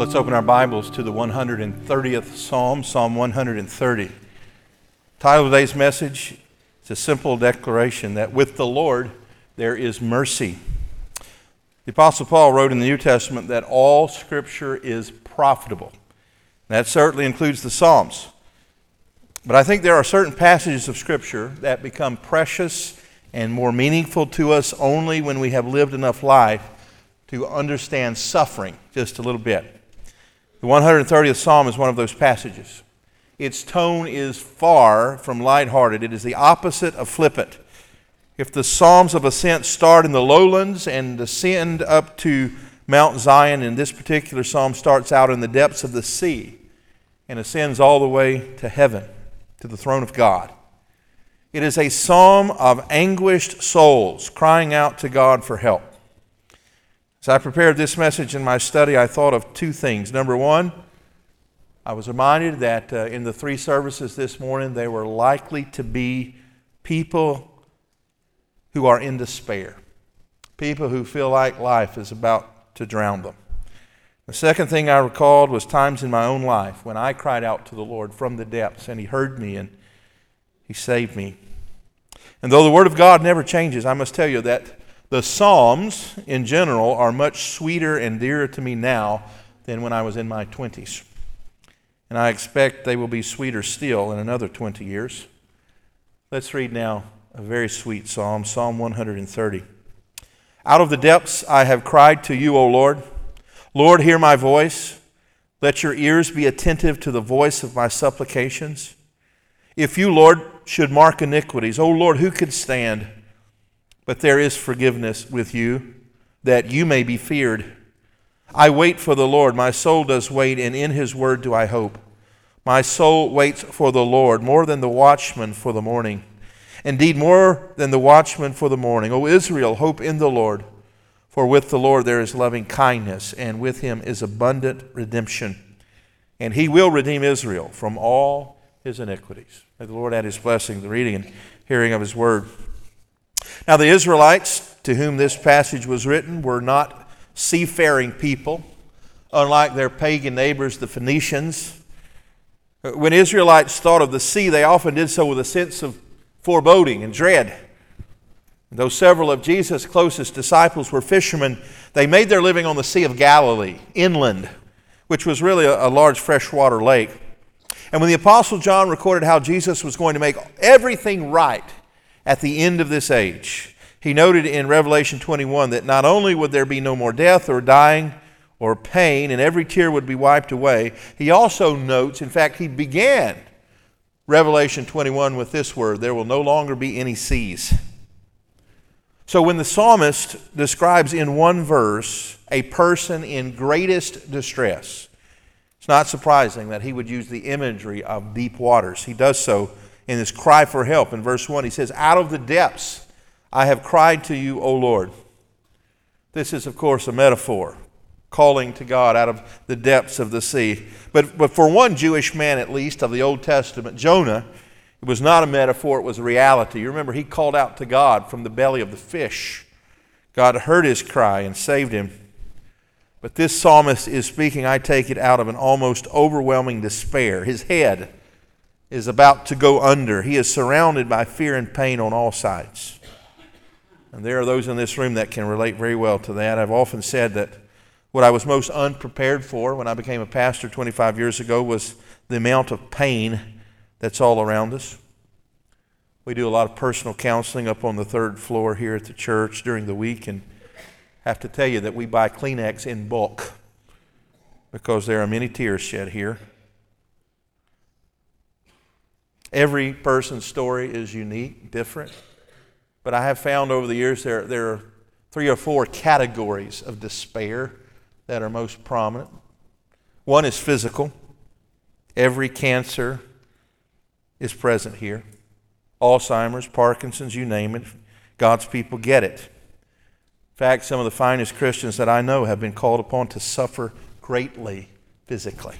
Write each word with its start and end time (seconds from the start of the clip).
Let's 0.00 0.14
open 0.14 0.32
our 0.32 0.40
Bibles 0.40 0.88
to 0.92 1.02
the 1.02 1.12
130th 1.12 2.34
Psalm, 2.34 2.82
Psalm 2.82 3.14
130. 3.16 4.10
Title 5.18 5.44
of 5.44 5.52
today's 5.52 5.74
message 5.74 6.38
is 6.82 6.90
a 6.90 6.96
simple 6.96 7.36
declaration 7.36 8.14
that 8.14 8.32
with 8.32 8.56
the 8.56 8.64
Lord 8.64 9.10
there 9.56 9.76
is 9.76 10.00
mercy. 10.00 10.58
The 11.84 11.90
Apostle 11.90 12.24
Paul 12.24 12.54
wrote 12.54 12.72
in 12.72 12.78
the 12.78 12.86
New 12.86 12.96
Testament 12.96 13.48
that 13.48 13.62
all 13.62 14.08
Scripture 14.08 14.74
is 14.74 15.10
profitable. 15.10 15.92
That 16.68 16.86
certainly 16.86 17.26
includes 17.26 17.62
the 17.62 17.68
Psalms. 17.68 18.28
But 19.44 19.54
I 19.54 19.62
think 19.62 19.82
there 19.82 19.96
are 19.96 20.02
certain 20.02 20.32
passages 20.32 20.88
of 20.88 20.96
Scripture 20.96 21.48
that 21.60 21.82
become 21.82 22.16
precious 22.16 22.98
and 23.34 23.52
more 23.52 23.70
meaningful 23.70 24.24
to 24.28 24.52
us 24.52 24.72
only 24.80 25.20
when 25.20 25.40
we 25.40 25.50
have 25.50 25.66
lived 25.66 25.92
enough 25.92 26.22
life 26.22 26.66
to 27.26 27.46
understand 27.46 28.16
suffering 28.16 28.78
just 28.94 29.18
a 29.18 29.22
little 29.22 29.38
bit. 29.38 29.76
The 30.60 30.66
130th 30.66 31.36
Psalm 31.36 31.68
is 31.68 31.78
one 31.78 31.88
of 31.88 31.96
those 31.96 32.12
passages. 32.12 32.82
Its 33.38 33.62
tone 33.62 34.06
is 34.06 34.38
far 34.38 35.16
from 35.16 35.40
lighthearted, 35.40 36.02
it 36.02 36.12
is 36.12 36.22
the 36.22 36.34
opposite 36.34 36.94
of 36.96 37.08
flippant. 37.08 37.58
If 38.36 38.52
the 38.52 38.62
Psalms 38.62 39.14
of 39.14 39.24
Ascent 39.24 39.64
start 39.64 40.04
in 40.04 40.12
the 40.12 40.20
lowlands 40.20 40.86
and 40.86 41.16
descend 41.16 41.80
up 41.80 42.18
to 42.18 42.52
Mount 42.86 43.18
Zion, 43.18 43.62
and 43.62 43.76
this 43.76 43.90
particular 43.90 44.44
psalm 44.44 44.74
starts 44.74 45.12
out 45.12 45.30
in 45.30 45.40
the 45.40 45.48
depths 45.48 45.82
of 45.82 45.92
the 45.92 46.02
sea 46.02 46.58
and 47.26 47.38
ascends 47.38 47.80
all 47.80 47.98
the 47.98 48.08
way 48.08 48.54
to 48.56 48.68
heaven, 48.68 49.04
to 49.60 49.68
the 49.68 49.76
throne 49.78 50.02
of 50.02 50.12
God. 50.12 50.52
It 51.54 51.62
is 51.62 51.78
a 51.78 51.88
psalm 51.88 52.50
of 52.50 52.86
anguished 52.90 53.62
souls 53.62 54.28
crying 54.28 54.74
out 54.74 54.98
to 54.98 55.08
God 55.08 55.42
for 55.42 55.56
help. 55.56 55.89
As 57.22 57.28
I 57.28 57.36
prepared 57.36 57.76
this 57.76 57.98
message 57.98 58.34
in 58.34 58.42
my 58.42 58.56
study, 58.56 58.96
I 58.96 59.06
thought 59.06 59.34
of 59.34 59.52
two 59.52 59.74
things. 59.74 60.10
Number 60.10 60.34
one, 60.38 60.72
I 61.84 61.92
was 61.92 62.08
reminded 62.08 62.60
that 62.60 62.94
uh, 62.94 63.04
in 63.06 63.24
the 63.24 63.32
three 63.34 63.58
services 63.58 64.16
this 64.16 64.40
morning, 64.40 64.72
they 64.72 64.88
were 64.88 65.06
likely 65.06 65.64
to 65.72 65.84
be 65.84 66.36
people 66.82 67.66
who 68.72 68.86
are 68.86 68.98
in 68.98 69.18
despair, 69.18 69.76
people 70.56 70.88
who 70.88 71.04
feel 71.04 71.28
like 71.28 71.60
life 71.60 71.98
is 71.98 72.10
about 72.10 72.74
to 72.76 72.86
drown 72.86 73.20
them. 73.20 73.34
The 74.24 74.32
second 74.32 74.68
thing 74.68 74.88
I 74.88 74.96
recalled 74.96 75.50
was 75.50 75.66
times 75.66 76.02
in 76.02 76.10
my 76.10 76.24
own 76.24 76.42
life 76.42 76.86
when 76.86 76.96
I 76.96 77.12
cried 77.12 77.44
out 77.44 77.66
to 77.66 77.74
the 77.74 77.84
Lord 77.84 78.14
from 78.14 78.38
the 78.38 78.46
depths, 78.46 78.88
and 78.88 78.98
He 78.98 79.04
heard 79.04 79.38
me 79.38 79.56
and 79.56 79.76
He 80.66 80.72
saved 80.72 81.16
me. 81.16 81.36
And 82.40 82.50
though 82.50 82.64
the 82.64 82.70
Word 82.70 82.86
of 82.86 82.96
God 82.96 83.22
never 83.22 83.42
changes, 83.42 83.84
I 83.84 83.92
must 83.92 84.14
tell 84.14 84.28
you 84.28 84.40
that 84.40 84.79
the 85.10 85.22
Psalms, 85.22 86.14
in 86.26 86.46
general, 86.46 86.94
are 86.94 87.10
much 87.10 87.50
sweeter 87.50 87.98
and 87.98 88.20
dearer 88.20 88.46
to 88.48 88.60
me 88.60 88.76
now 88.76 89.24
than 89.64 89.82
when 89.82 89.92
I 89.92 90.02
was 90.02 90.16
in 90.16 90.28
my 90.28 90.44
20s. 90.44 91.04
And 92.08 92.18
I 92.18 92.28
expect 92.28 92.84
they 92.84 92.96
will 92.96 93.08
be 93.08 93.22
sweeter 93.22 93.62
still 93.62 94.12
in 94.12 94.18
another 94.18 94.48
20 94.48 94.84
years. 94.84 95.26
Let's 96.30 96.54
read 96.54 96.72
now 96.72 97.04
a 97.34 97.42
very 97.42 97.68
sweet 97.68 98.08
psalm, 98.08 98.44
Psalm 98.44 98.78
130. 98.78 99.64
Out 100.64 100.80
of 100.80 100.90
the 100.90 100.96
depths 100.96 101.44
I 101.48 101.64
have 101.64 101.84
cried 101.84 102.22
to 102.24 102.34
you, 102.34 102.56
O 102.56 102.66
Lord. 102.68 103.02
Lord, 103.74 104.02
hear 104.02 104.18
my 104.18 104.36
voice. 104.36 105.00
Let 105.60 105.82
your 105.82 105.94
ears 105.94 106.30
be 106.30 106.46
attentive 106.46 107.00
to 107.00 107.10
the 107.10 107.20
voice 107.20 107.62
of 107.62 107.74
my 107.74 107.88
supplications. 107.88 108.94
If 109.76 109.98
you, 109.98 110.12
Lord, 110.12 110.40
should 110.64 110.90
mark 110.90 111.20
iniquities, 111.20 111.78
O 111.78 111.88
Lord, 111.88 112.18
who 112.18 112.30
could 112.30 112.52
stand? 112.52 113.06
But 114.10 114.18
there 114.18 114.40
is 114.40 114.56
forgiveness 114.56 115.30
with 115.30 115.54
you, 115.54 115.94
that 116.42 116.68
you 116.68 116.84
may 116.84 117.04
be 117.04 117.16
feared. 117.16 117.76
I 118.52 118.68
wait 118.68 118.98
for 118.98 119.14
the 119.14 119.28
Lord. 119.28 119.54
My 119.54 119.70
soul 119.70 120.02
does 120.02 120.32
wait, 120.32 120.58
and 120.58 120.74
in 120.74 120.90
his 120.90 121.14
word 121.14 121.42
do 121.42 121.54
I 121.54 121.66
hope. 121.66 121.96
My 122.66 122.82
soul 122.82 123.30
waits 123.30 123.62
for 123.62 123.92
the 123.92 124.04
Lord 124.04 124.42
more 124.42 124.66
than 124.66 124.80
the 124.80 124.88
watchman 124.88 125.52
for 125.52 125.72
the 125.72 125.80
morning. 125.80 126.24
Indeed, 126.84 127.16
more 127.16 127.72
than 127.76 127.92
the 127.92 128.00
watchman 128.00 128.52
for 128.52 128.68
the 128.68 128.76
morning. 128.76 129.12
O 129.12 129.28
Israel, 129.28 129.76
hope 129.76 130.00
in 130.00 130.18
the 130.18 130.28
Lord. 130.28 130.64
For 131.28 131.46
with 131.46 131.70
the 131.70 131.78
Lord 131.78 132.04
there 132.04 132.20
is 132.20 132.34
loving 132.34 132.64
kindness, 132.64 133.32
and 133.34 133.60
with 133.60 133.80
him 133.80 134.02
is 134.02 134.22
abundant 134.22 134.82
redemption. 134.92 135.76
And 136.40 136.54
he 136.54 136.66
will 136.66 136.90
redeem 136.90 137.22
Israel 137.22 137.68
from 137.68 137.96
all 137.96 138.60
his 138.82 138.98
iniquities. 138.98 139.62
May 139.78 139.86
the 139.86 139.94
Lord 139.94 140.12
add 140.12 140.24
his 140.24 140.36
blessing, 140.36 140.82
the 140.82 140.88
reading 140.88 141.14
and 141.14 141.32
hearing 141.68 141.92
of 141.92 142.00
his 142.00 142.16
word. 142.16 142.48
Now, 143.70 143.76
the 143.76 143.86
Israelites 143.86 144.74
to 144.82 144.96
whom 144.96 145.16
this 145.16 145.36
passage 145.36 145.86
was 145.86 146.04
written 146.04 146.42
were 146.42 146.60
not 146.60 147.08
seafaring 147.34 148.10
people, 148.10 148.64
unlike 149.32 149.76
their 149.76 149.88
pagan 149.88 150.34
neighbors, 150.34 150.78
the 150.78 150.88
Phoenicians. 150.88 151.80
When 152.82 153.12
Israelites 153.12 153.78
thought 153.78 154.02
of 154.02 154.10
the 154.10 154.18
sea, 154.18 154.48
they 154.48 154.64
often 154.64 154.94
did 154.94 155.08
so 155.08 155.24
with 155.24 155.38
a 155.38 155.44
sense 155.44 155.84
of 155.84 155.96
foreboding 156.40 157.04
and 157.04 157.14
dread. 157.14 157.56
Though 158.72 158.88
several 158.88 159.30
of 159.30 159.40
Jesus' 159.40 159.86
closest 159.86 160.34
disciples 160.34 160.90
were 160.90 161.00
fishermen, 161.00 161.56
they 161.92 162.08
made 162.08 162.28
their 162.28 162.42
living 162.42 162.66
on 162.66 162.74
the 162.74 162.82
Sea 162.82 163.04
of 163.04 163.16
Galilee, 163.16 163.78
inland, 163.94 164.48
which 165.06 165.24
was 165.24 165.42
really 165.42 165.66
a, 165.66 165.86
large 165.86 166.18
freshwater 166.18 166.82
lake. 166.82 167.10
And 167.92 168.00
when 168.00 168.08
the 168.08 168.14
Apostle 168.14 168.58
John 168.58 168.88
recorded 168.88 169.24
how 169.24 169.38
Jesus 169.38 169.84
was 169.84 169.96
going 169.96 170.14
to 170.14 170.20
make 170.20 170.34
everything 170.58 171.30
right 171.30 171.62
at 172.24 172.40
the 172.40 172.58
end 172.58 172.80
of 172.80 172.88
this 172.88 173.10
age. 173.10 173.76
He 174.00 174.14
noted 174.14 174.46
in 174.46 174.66
Revelation 174.66 175.18
21 175.18 175.70
that 175.70 175.84
not 175.84 176.04
only 176.04 176.34
would 176.34 176.52
there 176.52 176.64
be 176.64 176.80
no 176.80 176.96
more 176.96 177.12
death 177.12 177.48
or 177.48 177.60
dying 177.60 178.14
or 178.58 178.74
pain, 178.74 179.30
and 179.30 179.40
every 179.40 179.64
tear 179.64 179.90
would 179.90 180.06
be 180.06 180.14
wiped 180.14 180.52
away, 180.52 180.92
he 181.16 181.30
also 181.30 181.76
notes, 181.76 182.22
in 182.22 182.28
fact, 182.28 182.56
he 182.56 182.68
began 182.68 183.36
Revelation 184.26 184.86
21 184.86 185.34
with 185.34 185.50
this 185.50 185.76
word 185.76 186.00
there 186.00 186.14
will 186.14 186.24
no 186.24 186.40
longer 186.40 186.76
be 186.76 186.98
any 186.98 187.16
seas. 187.16 187.74
So 189.26 189.42
when 189.42 189.56
the 189.56 189.64
psalmist 189.64 190.56
describes 190.56 191.12
in 191.12 191.36
one 191.36 191.64
verse 191.64 192.38
a 192.50 192.62
person 192.62 193.24
in 193.24 193.54
greatest 193.54 194.30
distress, 194.30 195.08
it's 195.78 195.88
not 195.88 196.06
surprising 196.06 196.68
that 196.68 196.82
he 196.82 196.92
would 196.92 197.08
use 197.08 197.28
the 197.28 197.40
imagery 197.40 198.04
of 198.04 198.34
deep 198.34 198.58
waters. 198.58 199.04
He 199.04 199.14
does 199.14 199.38
so 199.38 199.70
in 200.10 200.18
his 200.18 200.32
cry 200.32 200.64
for 200.64 200.84
help. 200.84 201.12
In 201.12 201.22
verse 201.22 201.48
1, 201.48 201.62
he 201.62 201.70
says, 201.70 201.92
Out 201.94 202.18
of 202.18 202.30
the 202.30 202.38
depths 202.38 203.06
I 203.52 203.66
have 203.66 203.84
cried 203.84 204.24
to 204.24 204.36
you, 204.36 204.58
O 204.58 204.74
Lord. 204.74 205.12
This 206.32 206.52
is, 206.52 206.66
of 206.66 206.76
course, 206.76 207.06
a 207.06 207.12
metaphor, 207.12 207.78
calling 208.28 208.72
to 208.72 208.84
God 208.84 209.14
out 209.14 209.28
of 209.28 209.62
the 209.68 209.76
depths 209.76 210.18
of 210.18 210.32
the 210.32 210.42
sea. 210.42 210.84
But, 211.12 211.38
but 211.38 211.52
for 211.52 211.70
one 211.70 211.94
Jewish 211.94 212.34
man, 212.34 212.58
at 212.58 212.72
least, 212.72 213.04
of 213.04 213.12
the 213.12 213.22
Old 213.22 213.44
Testament, 213.44 213.96
Jonah, 213.96 214.44
it 215.00 215.06
was 215.06 215.20
not 215.20 215.44
a 215.44 215.46
metaphor, 215.46 216.00
it 216.00 216.04
was 216.04 216.18
a 216.18 216.24
reality. 216.24 216.80
You 216.80 216.88
remember, 216.88 217.12
he 217.12 217.22
called 217.22 217.54
out 217.54 217.76
to 217.76 217.86
God 217.86 218.28
from 218.28 218.42
the 218.42 218.50
belly 218.50 218.80
of 218.80 218.90
the 218.90 218.96
fish. 218.96 219.64
God 220.32 220.56
heard 220.56 220.84
his 220.84 221.04
cry 221.04 221.42
and 221.42 221.56
saved 221.56 221.92
him. 221.92 222.10
But 223.20 223.36
this 223.36 223.60
psalmist 223.60 224.08
is 224.08 224.26
speaking, 224.26 224.66
I 224.66 224.78
take 224.78 225.08
it, 225.08 225.18
out 225.18 225.38
of 225.38 225.46
an 225.46 225.54
almost 225.54 226.08
overwhelming 226.08 226.80
despair. 226.80 227.44
His 227.44 227.62
head 227.62 228.12
is 228.90 229.06
about 229.06 229.46
to 229.46 229.54
go 229.54 229.80
under. 229.80 230.22
He 230.22 230.36
is 230.36 230.52
surrounded 230.52 231.08
by 231.08 231.24
fear 231.24 231.56
and 231.56 231.72
pain 231.72 232.00
on 232.00 232.12
all 232.12 232.32
sides. 232.32 232.98
And 234.12 234.24
there 234.24 234.40
are 234.40 234.44
those 234.44 234.66
in 234.66 234.76
this 234.76 234.98
room 234.98 235.14
that 235.14 235.30
can 235.30 235.46
relate 235.46 235.76
very 235.76 235.94
well 235.94 236.18
to 236.20 236.32
that. 236.34 236.58
I've 236.58 236.72
often 236.72 237.00
said 237.00 237.34
that 237.34 237.50
what 238.10 238.24
I 238.24 238.30
was 238.30 238.44
most 238.44 238.70
unprepared 238.70 239.44
for 239.44 239.76
when 239.76 239.86
I 239.86 239.94
became 239.94 240.20
a 240.20 240.26
pastor 240.26 240.68
25 240.68 241.16
years 241.16 241.38
ago 241.38 241.62
was 241.62 241.94
the 242.26 242.36
amount 242.36 242.72
of 242.72 242.90
pain 242.90 243.40
that's 244.00 244.20
all 244.20 244.40
around 244.40 244.74
us. 244.74 244.98
We 246.24 246.34
do 246.34 246.48
a 246.48 246.50
lot 246.50 246.68
of 246.68 246.76
personal 246.76 247.14
counseling 247.14 247.68
up 247.68 247.84
on 247.84 247.96
the 247.96 248.04
third 248.04 248.38
floor 248.38 248.74
here 248.74 248.96
at 248.96 249.04
the 249.04 249.12
church 249.12 249.62
during 249.62 249.86
the 249.86 249.94
week, 249.94 250.26
and 250.26 250.42
have 251.24 251.38
to 251.40 251.48
tell 251.48 251.66
you 251.66 251.80
that 251.80 251.94
we 251.94 252.06
buy 252.06 252.28
Kleenex 252.28 252.86
in 252.86 253.08
bulk 253.08 253.52
because 254.72 255.06
there 255.06 255.20
are 255.20 255.26
many 255.26 255.48
tears 255.48 255.80
shed 255.80 256.08
here. 256.08 256.38
Every 259.52 259.92
person's 259.92 260.44
story 260.44 260.92
is 260.92 261.12
unique, 261.12 261.70
different. 261.70 262.12
But 263.02 263.14
I 263.14 263.24
have 263.24 263.38
found 263.38 263.72
over 263.72 263.86
the 263.86 263.94
years 263.94 264.22
there, 264.22 264.42
there 264.42 264.68
are 264.68 264.82
three 265.30 265.48
or 265.48 265.56
four 265.56 265.86
categories 265.86 266.82
of 266.82 267.00
despair 267.00 267.74
that 268.26 268.42
are 268.42 268.50
most 268.50 268.84
prominent. 268.84 269.30
One 270.24 270.44
is 270.44 270.58
physical. 270.58 271.12
Every 272.16 272.48
cancer 272.48 273.20
is 274.38 274.52
present 274.52 274.96
here. 274.96 275.24
Alzheimer's, 276.00 276.66
Parkinson's, 276.66 277.34
you 277.34 277.44
name 277.44 277.74
it. 277.74 277.82
God's 278.38 278.66
people 278.66 278.98
get 278.98 279.24
it. 279.24 279.40
In 279.40 280.56
fact, 280.56 280.84
some 280.84 281.00
of 281.00 281.04
the 281.04 281.10
finest 281.10 281.54
Christians 281.56 281.96
that 281.96 282.08
I 282.08 282.20
know 282.20 282.44
have 282.44 282.60
been 282.60 282.72
called 282.72 283.00
upon 283.00 283.28
to 283.28 283.40
suffer 283.40 283.92
greatly 284.20 284.90
physically. 285.26 285.76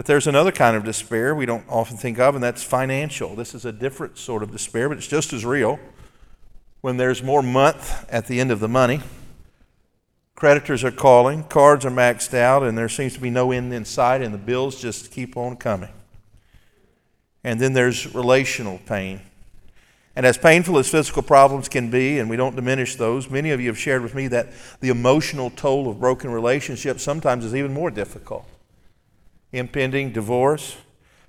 But 0.00 0.06
there's 0.06 0.26
another 0.26 0.50
kind 0.50 0.78
of 0.78 0.84
despair 0.84 1.34
we 1.34 1.44
don't 1.44 1.66
often 1.68 1.98
think 1.98 2.18
of, 2.18 2.34
and 2.34 2.42
that's 2.42 2.62
financial. 2.62 3.36
This 3.36 3.54
is 3.54 3.66
a 3.66 3.70
different 3.70 4.16
sort 4.16 4.42
of 4.42 4.50
despair, 4.50 4.88
but 4.88 4.96
it's 4.96 5.06
just 5.06 5.34
as 5.34 5.44
real. 5.44 5.78
When 6.80 6.96
there's 6.96 7.22
more 7.22 7.42
month 7.42 8.10
at 8.10 8.26
the 8.26 8.40
end 8.40 8.50
of 8.50 8.60
the 8.60 8.66
money, 8.66 9.02
creditors 10.34 10.84
are 10.84 10.90
calling, 10.90 11.44
cards 11.44 11.84
are 11.84 11.90
maxed 11.90 12.32
out, 12.32 12.62
and 12.62 12.78
there 12.78 12.88
seems 12.88 13.12
to 13.12 13.20
be 13.20 13.28
no 13.28 13.52
end 13.52 13.74
in 13.74 13.84
sight, 13.84 14.22
and 14.22 14.32
the 14.32 14.38
bills 14.38 14.80
just 14.80 15.10
keep 15.10 15.36
on 15.36 15.56
coming. 15.56 15.92
And 17.44 17.60
then 17.60 17.74
there's 17.74 18.14
relational 18.14 18.80
pain. 18.86 19.20
And 20.16 20.24
as 20.24 20.38
painful 20.38 20.78
as 20.78 20.88
physical 20.88 21.20
problems 21.20 21.68
can 21.68 21.90
be, 21.90 22.18
and 22.18 22.30
we 22.30 22.38
don't 22.38 22.56
diminish 22.56 22.96
those, 22.96 23.28
many 23.28 23.50
of 23.50 23.60
you 23.60 23.66
have 23.66 23.78
shared 23.78 24.00
with 24.00 24.14
me 24.14 24.28
that 24.28 24.48
the 24.80 24.88
emotional 24.88 25.50
toll 25.50 25.90
of 25.90 26.00
broken 26.00 26.30
relationships 26.30 27.02
sometimes 27.02 27.44
is 27.44 27.54
even 27.54 27.74
more 27.74 27.90
difficult 27.90 28.46
impending 29.52 30.12
divorce, 30.12 30.76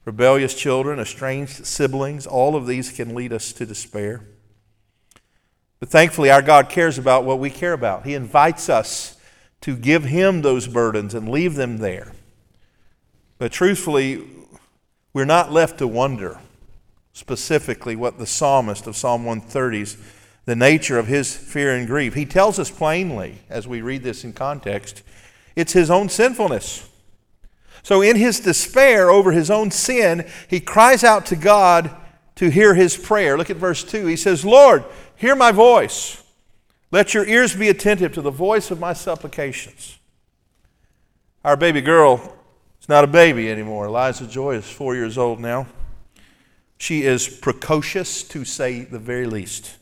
rebellious 0.05 0.53
children, 0.53 0.99
estranged 0.99 1.65
siblings, 1.65 2.27
all 2.27 2.55
of 2.55 2.67
these 2.67 2.91
can 2.91 3.15
lead 3.15 3.33
us 3.33 3.53
to 3.53 3.65
despair. 3.65 4.25
But 5.79 5.89
thankfully, 5.89 6.29
our 6.29 6.41
God 6.41 6.69
cares 6.69 6.97
about 6.97 7.25
what 7.25 7.39
we 7.39 7.49
care 7.49 7.73
about. 7.73 8.05
He 8.05 8.13
invites 8.13 8.69
us 8.69 9.17
to 9.61 9.75
give 9.75 10.05
Him 10.05 10.41
those 10.41 10.67
burdens 10.67 11.13
and 11.13 11.29
leave 11.29 11.55
them 11.55 11.77
there. 11.77 12.13
But 13.37 13.51
truthfully, 13.51 14.27
we're 15.13 15.25
not 15.25 15.51
left 15.51 15.79
to 15.79 15.87
wonder 15.87 16.39
specifically 17.13 17.95
what 17.95 18.17
the 18.17 18.25
psalmist 18.25 18.87
of 18.87 18.95
Psalm 18.95 19.25
130's 19.25 19.97
the 20.45 20.55
nature 20.55 20.97
of 20.97 21.07
his 21.07 21.35
fear 21.35 21.75
and 21.75 21.87
grief. 21.87 22.13
He 22.13 22.25
tells 22.25 22.57
us 22.57 22.71
plainly, 22.71 23.39
as 23.49 23.67
we 23.67 23.81
read 23.81 24.03
this 24.03 24.23
in 24.23 24.33
context, 24.33 25.03
it's 25.55 25.73
his 25.73 25.91
own 25.91 26.09
sinfulness. 26.09 26.87
So, 27.83 28.01
in 28.01 28.15
his 28.15 28.39
despair 28.39 29.09
over 29.09 29.31
his 29.31 29.49
own 29.49 29.71
sin, 29.71 30.29
he 30.47 30.59
cries 30.59 31.03
out 31.03 31.25
to 31.27 31.35
God 31.35 31.95
to 32.35 32.49
hear 32.49 32.75
his 32.75 32.95
prayer. 32.95 33.37
Look 33.37 33.49
at 33.49 33.57
verse 33.57 33.83
2. 33.83 34.05
He 34.05 34.15
says, 34.15 34.45
Lord, 34.45 34.83
hear 35.15 35.35
my 35.35 35.51
voice. 35.51 36.23
Let 36.91 37.13
your 37.13 37.25
ears 37.25 37.55
be 37.55 37.69
attentive 37.69 38.13
to 38.13 38.21
the 38.21 38.31
voice 38.31 38.69
of 38.69 38.79
my 38.79 38.93
supplications. 38.93 39.97
Our 41.43 41.55
baby 41.55 41.81
girl 41.81 42.35
is 42.81 42.89
not 42.89 43.03
a 43.03 43.07
baby 43.07 43.49
anymore. 43.49 43.85
Eliza 43.85 44.27
Joy 44.27 44.55
is 44.55 44.69
four 44.69 44.95
years 44.95 45.17
old 45.17 45.39
now. 45.39 45.67
She 46.77 47.03
is 47.03 47.27
precocious, 47.27 48.23
to 48.23 48.43
say 48.43 48.81
the 48.81 48.99
very 48.99 49.25
least. 49.25 49.77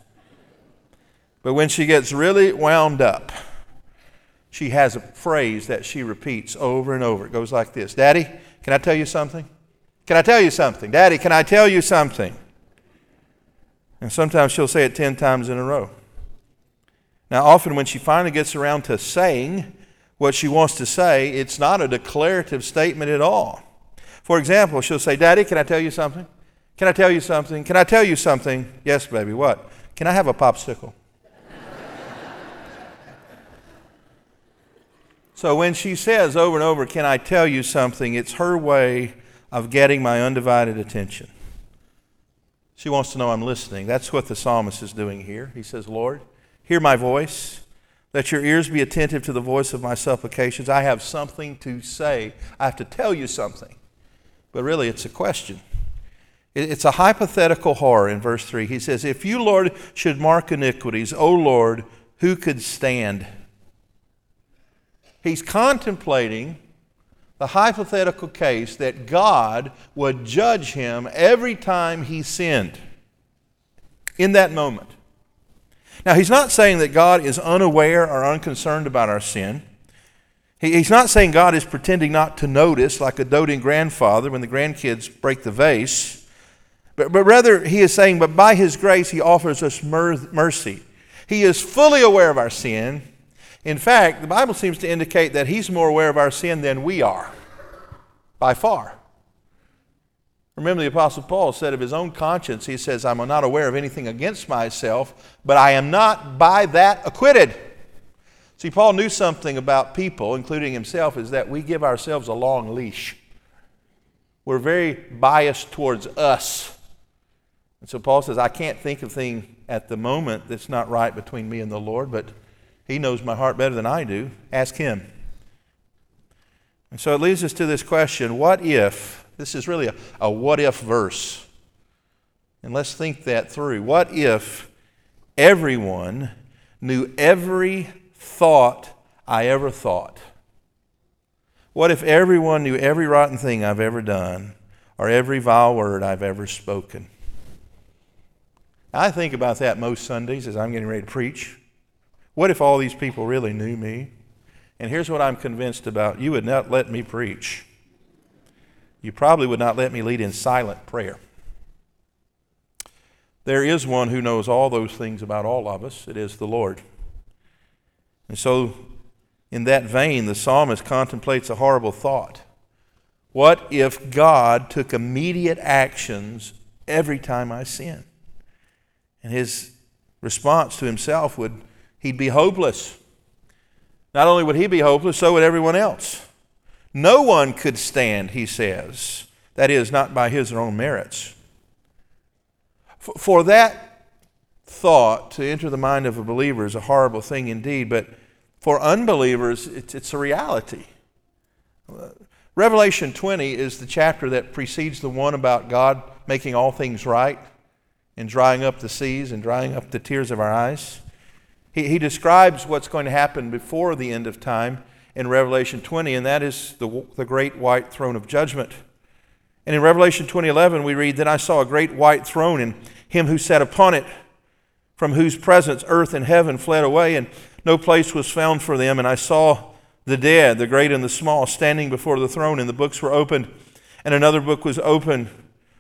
But 1.41 1.53
when 1.53 1.69
she 1.69 1.85
gets 1.85 2.11
really 2.11 2.51
wound 2.51 3.01
up, 3.01 3.31
she 4.49 4.69
has 4.69 4.95
a 4.95 4.99
phrase 4.99 5.67
that 5.67 5.85
she 5.85 6.03
repeats 6.03 6.55
over 6.55 6.93
and 6.93 7.03
over. 7.03 7.25
It 7.25 7.31
goes 7.31 7.51
like 7.51 7.73
this 7.73 7.93
Daddy, 7.93 8.27
can 8.63 8.73
I 8.73 8.77
tell 8.77 8.95
you 8.95 9.05
something? 9.05 9.47
Can 10.05 10.17
I 10.17 10.21
tell 10.21 10.41
you 10.41 10.51
something? 10.51 10.89
Daddy, 10.91 11.17
can 11.17 11.31
I 11.31 11.43
tell 11.43 11.67
you 11.67 11.81
something? 11.81 12.35
And 14.01 14.11
sometimes 14.11 14.51
she'll 14.51 14.67
say 14.67 14.85
it 14.85 14.95
10 14.95 15.15
times 15.17 15.49
in 15.49 15.57
a 15.57 15.63
row. 15.63 15.89
Now, 17.29 17.45
often 17.45 17.75
when 17.75 17.85
she 17.85 17.99
finally 17.99 18.31
gets 18.31 18.55
around 18.55 18.83
to 18.85 18.97
saying 18.97 19.75
what 20.17 20.33
she 20.33 20.47
wants 20.47 20.75
to 20.75 20.85
say, 20.85 21.29
it's 21.29 21.59
not 21.59 21.81
a 21.81 21.87
declarative 21.87 22.63
statement 22.63 23.11
at 23.11 23.21
all. 23.21 23.61
For 24.23 24.39
example, 24.39 24.81
she'll 24.81 24.99
say, 24.99 25.15
Daddy, 25.15 25.43
can 25.43 25.57
I 25.57 25.63
tell 25.63 25.79
you 25.79 25.91
something? 25.91 26.25
Can 26.77 26.87
I 26.87 26.91
tell 26.91 27.11
you 27.11 27.19
something? 27.19 27.63
Can 27.63 27.75
I 27.75 27.83
tell 27.83 28.03
you 28.03 28.15
something? 28.15 28.71
Yes, 28.83 29.05
baby, 29.05 29.33
what? 29.33 29.69
Can 29.95 30.07
I 30.07 30.11
have 30.11 30.27
a 30.27 30.33
popsicle? 30.33 30.93
So 35.39 35.55
when 35.55 35.73
she 35.73 35.95
says 35.95 36.35
over 36.35 36.57
and 36.57 36.63
over, 36.65 36.85
Can 36.85 37.05
I 37.05 37.15
tell 37.15 37.47
you 37.47 37.63
something? 37.63 38.13
it's 38.13 38.33
her 38.33 38.57
way 38.57 39.13
of 39.53 39.69
getting 39.69 40.03
my 40.03 40.21
undivided 40.21 40.77
attention. 40.77 41.29
She 42.75 42.89
wants 42.89 43.13
to 43.13 43.19
know 43.19 43.29
I'm 43.29 43.41
listening. 43.41 43.87
That's 43.87 44.11
what 44.11 44.25
the 44.25 44.35
psalmist 44.35 44.83
is 44.83 44.91
doing 44.91 45.21
here. 45.21 45.53
He 45.55 45.63
says, 45.63 45.87
Lord, 45.87 46.19
hear 46.61 46.81
my 46.81 46.97
voice. 46.97 47.61
Let 48.13 48.33
your 48.33 48.43
ears 48.43 48.67
be 48.67 48.81
attentive 48.81 49.23
to 49.23 49.31
the 49.31 49.39
voice 49.39 49.71
of 49.71 49.81
my 49.81 49.93
supplications. 49.93 50.67
I 50.67 50.81
have 50.81 51.01
something 51.01 51.57
to 51.59 51.81
say. 51.81 52.33
I 52.59 52.65
have 52.65 52.75
to 52.75 52.83
tell 52.83 53.13
you 53.13 53.25
something. 53.25 53.77
But 54.51 54.65
really, 54.65 54.89
it's 54.89 55.05
a 55.05 55.09
question. 55.09 55.61
It's 56.53 56.83
a 56.83 56.91
hypothetical 56.91 57.75
horror 57.75 58.09
in 58.09 58.19
verse 58.19 58.43
3. 58.43 58.65
He 58.65 58.79
says, 58.79 59.05
If 59.05 59.23
you, 59.23 59.41
Lord, 59.41 59.71
should 59.93 60.19
mark 60.19 60.51
iniquities, 60.51 61.13
O 61.13 61.31
Lord, 61.33 61.85
who 62.17 62.35
could 62.35 62.61
stand? 62.61 63.25
He's 65.21 65.41
contemplating 65.41 66.57
the 67.39 67.47
hypothetical 67.47 68.27
case 68.27 68.75
that 68.75 69.05
God 69.05 69.71
would 69.95 70.25
judge 70.25 70.73
him 70.73 71.09
every 71.13 71.55
time 71.55 72.03
he 72.03 72.21
sinned 72.21 72.77
in 74.17 74.33
that 74.33 74.51
moment. 74.51 74.89
Now, 76.05 76.13
he's 76.13 76.29
not 76.29 76.51
saying 76.51 76.77
that 76.79 76.89
God 76.89 77.25
is 77.25 77.39
unaware 77.39 78.07
or 78.09 78.25
unconcerned 78.25 78.87
about 78.87 79.09
our 79.09 79.19
sin. 79.19 79.63
he's 80.59 80.89
not 80.89 81.09
saying 81.09 81.31
God 81.31 81.55
is 81.55 81.65
pretending 81.65 82.11
not 82.11 82.37
to 82.37 82.47
notice, 82.47 83.01
like 83.01 83.19
a 83.19 83.25
doting 83.25 83.59
grandfather 83.59 84.29
when 84.29 84.41
the 84.41 84.47
grandkids 84.47 85.09
break 85.21 85.43
the 85.43 85.51
vase. 85.51 86.27
But, 86.95 87.11
but 87.11 87.23
rather, 87.23 87.63
he 87.65 87.79
is 87.79 87.93
saying, 87.93 88.19
but 88.19 88.35
by 88.35 88.55
his 88.55 88.75
grace, 88.75 89.09
he 89.09 89.21
offers 89.21 89.63
us 89.63 89.81
mercy. 89.81 90.83
He 91.27 91.43
is 91.43 91.61
fully 91.61 92.01
aware 92.01 92.29
of 92.29 92.37
our 92.37 92.49
sin, 92.49 93.01
in 93.65 93.77
fact, 93.77 94.21
the 94.21 94.27
Bible 94.27 94.53
seems 94.53 94.77
to 94.79 94.89
indicate 94.89 95.33
that 95.33 95.47
he's 95.47 95.69
more 95.69 95.89
aware 95.89 96.09
of 96.09 96.17
our 96.17 96.31
sin 96.31 96.61
than 96.61 96.83
we 96.83 97.01
are, 97.01 97.31
by 98.39 98.53
far. 98.53 98.95
Remember, 100.55 100.81
the 100.81 100.87
Apostle 100.87 101.23
Paul 101.23 101.53
said 101.53 101.73
of 101.73 101.79
his 101.79 101.93
own 101.93 102.11
conscience, 102.11 102.65
he 102.65 102.75
says, 102.75 103.05
I'm 103.05 103.17
not 103.27 103.45
aware 103.45 103.69
of 103.69 103.75
anything 103.75 104.07
against 104.07 104.49
myself, 104.49 105.37
but 105.45 105.55
I 105.55 105.71
am 105.71 105.89
not 105.89 106.37
by 106.37 106.65
that 106.67 107.05
acquitted. 107.07 107.55
See, 108.57 108.69
Paul 108.69 108.91
knew 108.91 109.07
something 109.07 109.57
about 109.57 109.93
people, 109.93 110.35
including 110.35 110.73
himself, 110.73 111.15
is 111.15 111.31
that 111.31 111.49
we 111.49 111.61
give 111.61 111.81
ourselves 111.81 112.27
a 112.27 112.33
long 112.33 112.75
leash. 112.75 113.15
We're 114.43 114.57
very 114.57 114.93
biased 114.93 115.71
towards 115.71 116.07
us. 116.07 116.77
And 117.79 117.89
so 117.89 117.99
Paul 117.99 118.21
says, 118.21 118.37
I 118.37 118.49
can't 118.49 118.77
think 118.77 119.01
of 119.01 119.13
thing 119.13 119.55
at 119.69 119.87
the 119.87 119.95
moment 119.95 120.49
that's 120.49 120.67
not 120.67 120.89
right 120.89 121.15
between 121.15 121.49
me 121.49 121.61
and 121.61 121.71
the 121.71 121.79
Lord, 121.79 122.11
but 122.11 122.31
he 122.89 122.97
knows 122.97 123.21
my 123.21 123.35
heart 123.35 123.55
better 123.55 123.75
than 123.75 123.85
I 123.85 124.03
do. 124.03 124.31
Ask 124.51 124.75
him. 124.75 125.05
And 126.89 126.99
so 126.99 127.13
it 127.13 127.21
leads 127.21 127.43
us 127.43 127.53
to 127.53 127.67
this 127.67 127.83
question 127.83 128.39
what 128.39 128.65
if, 128.65 129.25
this 129.37 129.53
is 129.53 129.67
really 129.67 129.87
a, 129.87 129.95
a 130.19 130.29
what 130.29 130.59
if 130.59 130.79
verse. 130.79 131.45
And 132.63 132.73
let's 132.73 132.95
think 132.95 133.25
that 133.25 133.51
through. 133.51 133.83
What 133.83 134.11
if 134.11 134.71
everyone 135.37 136.31
knew 136.81 137.13
every 137.15 137.89
thought 138.15 138.89
I 139.27 139.45
ever 139.45 139.69
thought? 139.69 140.19
What 141.73 141.91
if 141.91 142.01
everyone 142.01 142.63
knew 142.63 142.75
every 142.75 143.05
rotten 143.05 143.37
thing 143.37 143.63
I've 143.63 143.79
ever 143.79 144.01
done 144.01 144.55
or 144.97 145.09
every 145.09 145.37
vile 145.37 145.75
word 145.75 146.01
I've 146.01 146.23
ever 146.23 146.47
spoken? 146.47 147.07
I 148.91 149.11
think 149.11 149.33
about 149.33 149.59
that 149.59 149.77
most 149.77 150.05
Sundays 150.05 150.47
as 150.47 150.57
I'm 150.57 150.71
getting 150.71 150.87
ready 150.87 151.01
to 151.01 151.07
preach. 151.07 151.58
What 152.39 152.51
if 152.51 152.61
all 152.61 152.77
these 152.77 152.93
people 152.93 153.25
really 153.25 153.51
knew 153.51 153.75
me? 153.75 154.11
And 154.79 154.89
here's 154.89 155.09
what 155.09 155.21
I'm 155.21 155.35
convinced 155.35 155.85
about 155.85 156.21
you 156.21 156.31
would 156.31 156.45
not 156.45 156.71
let 156.71 156.89
me 156.89 157.03
preach. 157.03 157.65
You 159.01 159.11
probably 159.11 159.45
would 159.45 159.59
not 159.59 159.75
let 159.75 159.91
me 159.91 160.01
lead 160.01 160.21
in 160.21 160.31
silent 160.31 160.85
prayer. 160.85 161.19
There 163.43 163.61
is 163.61 163.85
one 163.85 164.07
who 164.07 164.21
knows 164.21 164.47
all 164.47 164.69
those 164.69 164.93
things 164.93 165.21
about 165.21 165.43
all 165.43 165.67
of 165.67 165.83
us. 165.83 166.07
It 166.07 166.15
is 166.15 166.37
the 166.37 166.47
Lord. 166.47 166.81
And 168.29 168.39
so, 168.39 168.73
in 169.51 169.65
that 169.65 169.83
vein, 169.83 170.25
the 170.25 170.33
psalmist 170.33 170.85
contemplates 170.85 171.49
a 171.49 171.55
horrible 171.55 171.91
thought. 171.91 172.43
What 173.33 173.67
if 173.69 174.11
God 174.11 174.69
took 174.69 174.93
immediate 174.93 175.59
actions 175.59 176.53
every 176.87 177.19
time 177.19 177.51
I 177.51 177.65
sin? 177.65 178.05
And 179.21 179.33
his 179.33 179.73
response 180.21 180.77
to 180.77 180.85
himself 180.85 181.37
would 181.37 181.63
he'd 181.99 182.17
be 182.17 182.29
hopeless. 182.29 182.97
Not 184.13 184.27
only 184.27 184.43
would 184.43 184.55
he 184.55 184.67
be 184.67 184.79
hopeless, 184.79 185.17
so 185.17 185.33
would 185.33 185.43
everyone 185.43 185.75
else. 185.75 186.27
No 186.93 187.21
one 187.21 187.53
could 187.53 187.77
stand, 187.77 188.31
he 188.31 188.45
says. 188.45 189.27
That 189.55 189.69
is, 189.69 189.91
not 189.91 190.13
by 190.13 190.29
his 190.29 190.51
own 190.51 190.75
merits. 190.77 191.35
For 192.97 193.43
that 193.43 194.07
thought 194.65 195.31
to 195.31 195.45
enter 195.45 195.69
the 195.69 195.77
mind 195.77 196.05
of 196.05 196.17
a 196.17 196.23
believer 196.23 196.65
is 196.65 196.75
a 196.75 196.81
horrible 196.81 197.21
thing 197.21 197.47
indeed, 197.47 197.89
but 197.89 198.07
for 198.59 198.81
unbelievers, 198.81 199.67
it's, 199.67 200.13
a 200.13 200.17
reality. 200.17 200.85
Revelation 202.55 203.13
20 203.13 203.53
is 203.53 203.79
the 203.79 203.85
chapter 203.85 204.29
that 204.31 204.53
precedes 204.53 204.99
the 204.99 205.09
one 205.09 205.33
about 205.33 205.69
God 205.69 206.03
making 206.27 206.55
all 206.55 206.71
things 206.71 207.05
right 207.05 207.39
and 208.17 208.27
drying 208.27 208.63
up 208.63 208.79
the 208.79 208.89
seas 208.89 209.31
and 209.31 209.41
drying 209.41 209.75
up 209.75 209.91
the 209.91 209.99
tears 209.99 210.29
of 210.29 210.39
our 210.39 210.51
eyes. 210.51 210.99
He, 211.71 211.87
he 211.87 211.99
describes 211.99 212.65
what's 212.65 212.87
going 212.87 213.05
to 213.05 213.11
happen 213.11 213.51
before 213.51 213.95
the 213.95 214.11
end 214.11 214.27
of 214.27 214.39
time 214.39 214.83
in 215.15 215.27
Revelation 215.27 215.81
20, 215.81 216.13
and 216.13 216.25
that 216.25 216.43
is 216.43 216.75
the, 216.79 217.05
the 217.15 217.25
great 217.25 217.57
white 217.57 217.91
throne 217.91 218.15
of 218.15 218.27
judgment. 218.27 218.73
And 219.65 219.75
in 219.75 219.81
Revelation 219.81 220.25
20:11 220.25 220.83
we 220.83 220.95
read, 220.95 221.17
"Then 221.17 221.27
I 221.27 221.37
saw 221.37 221.61
a 221.61 221.65
great 221.65 221.93
white 221.93 222.25
throne 222.25 222.59
and 222.59 222.73
him 223.07 223.27
who 223.27 223.37
sat 223.37 223.61
upon 223.61 223.93
it, 223.93 224.05
from 224.95 225.13
whose 225.13 225.37
presence 225.37 225.83
earth 225.87 226.13
and 226.13 226.25
heaven 226.25 226.57
fled 226.57 226.83
away, 226.83 227.15
and 227.15 227.27
no 227.65 227.77
place 227.77 228.13
was 228.13 228.29
found 228.29 228.61
for 228.61 228.77
them. 228.77 228.99
And 228.99 229.07
I 229.07 229.15
saw 229.15 229.73
the 230.05 230.17
dead, 230.17 230.57
the 230.57 230.67
great 230.67 230.91
and 230.91 231.03
the 231.03 231.09
small, 231.09 231.45
standing 231.45 231.89
before 231.89 232.19
the 232.19 232.27
throne, 232.27 232.59
and 232.59 232.69
the 232.69 232.73
books 232.73 233.01
were 233.01 233.11
opened. 233.11 233.51
And 234.05 234.13
another 234.13 234.41
book 234.41 234.63
was 234.65 234.79
opened, 234.79 235.29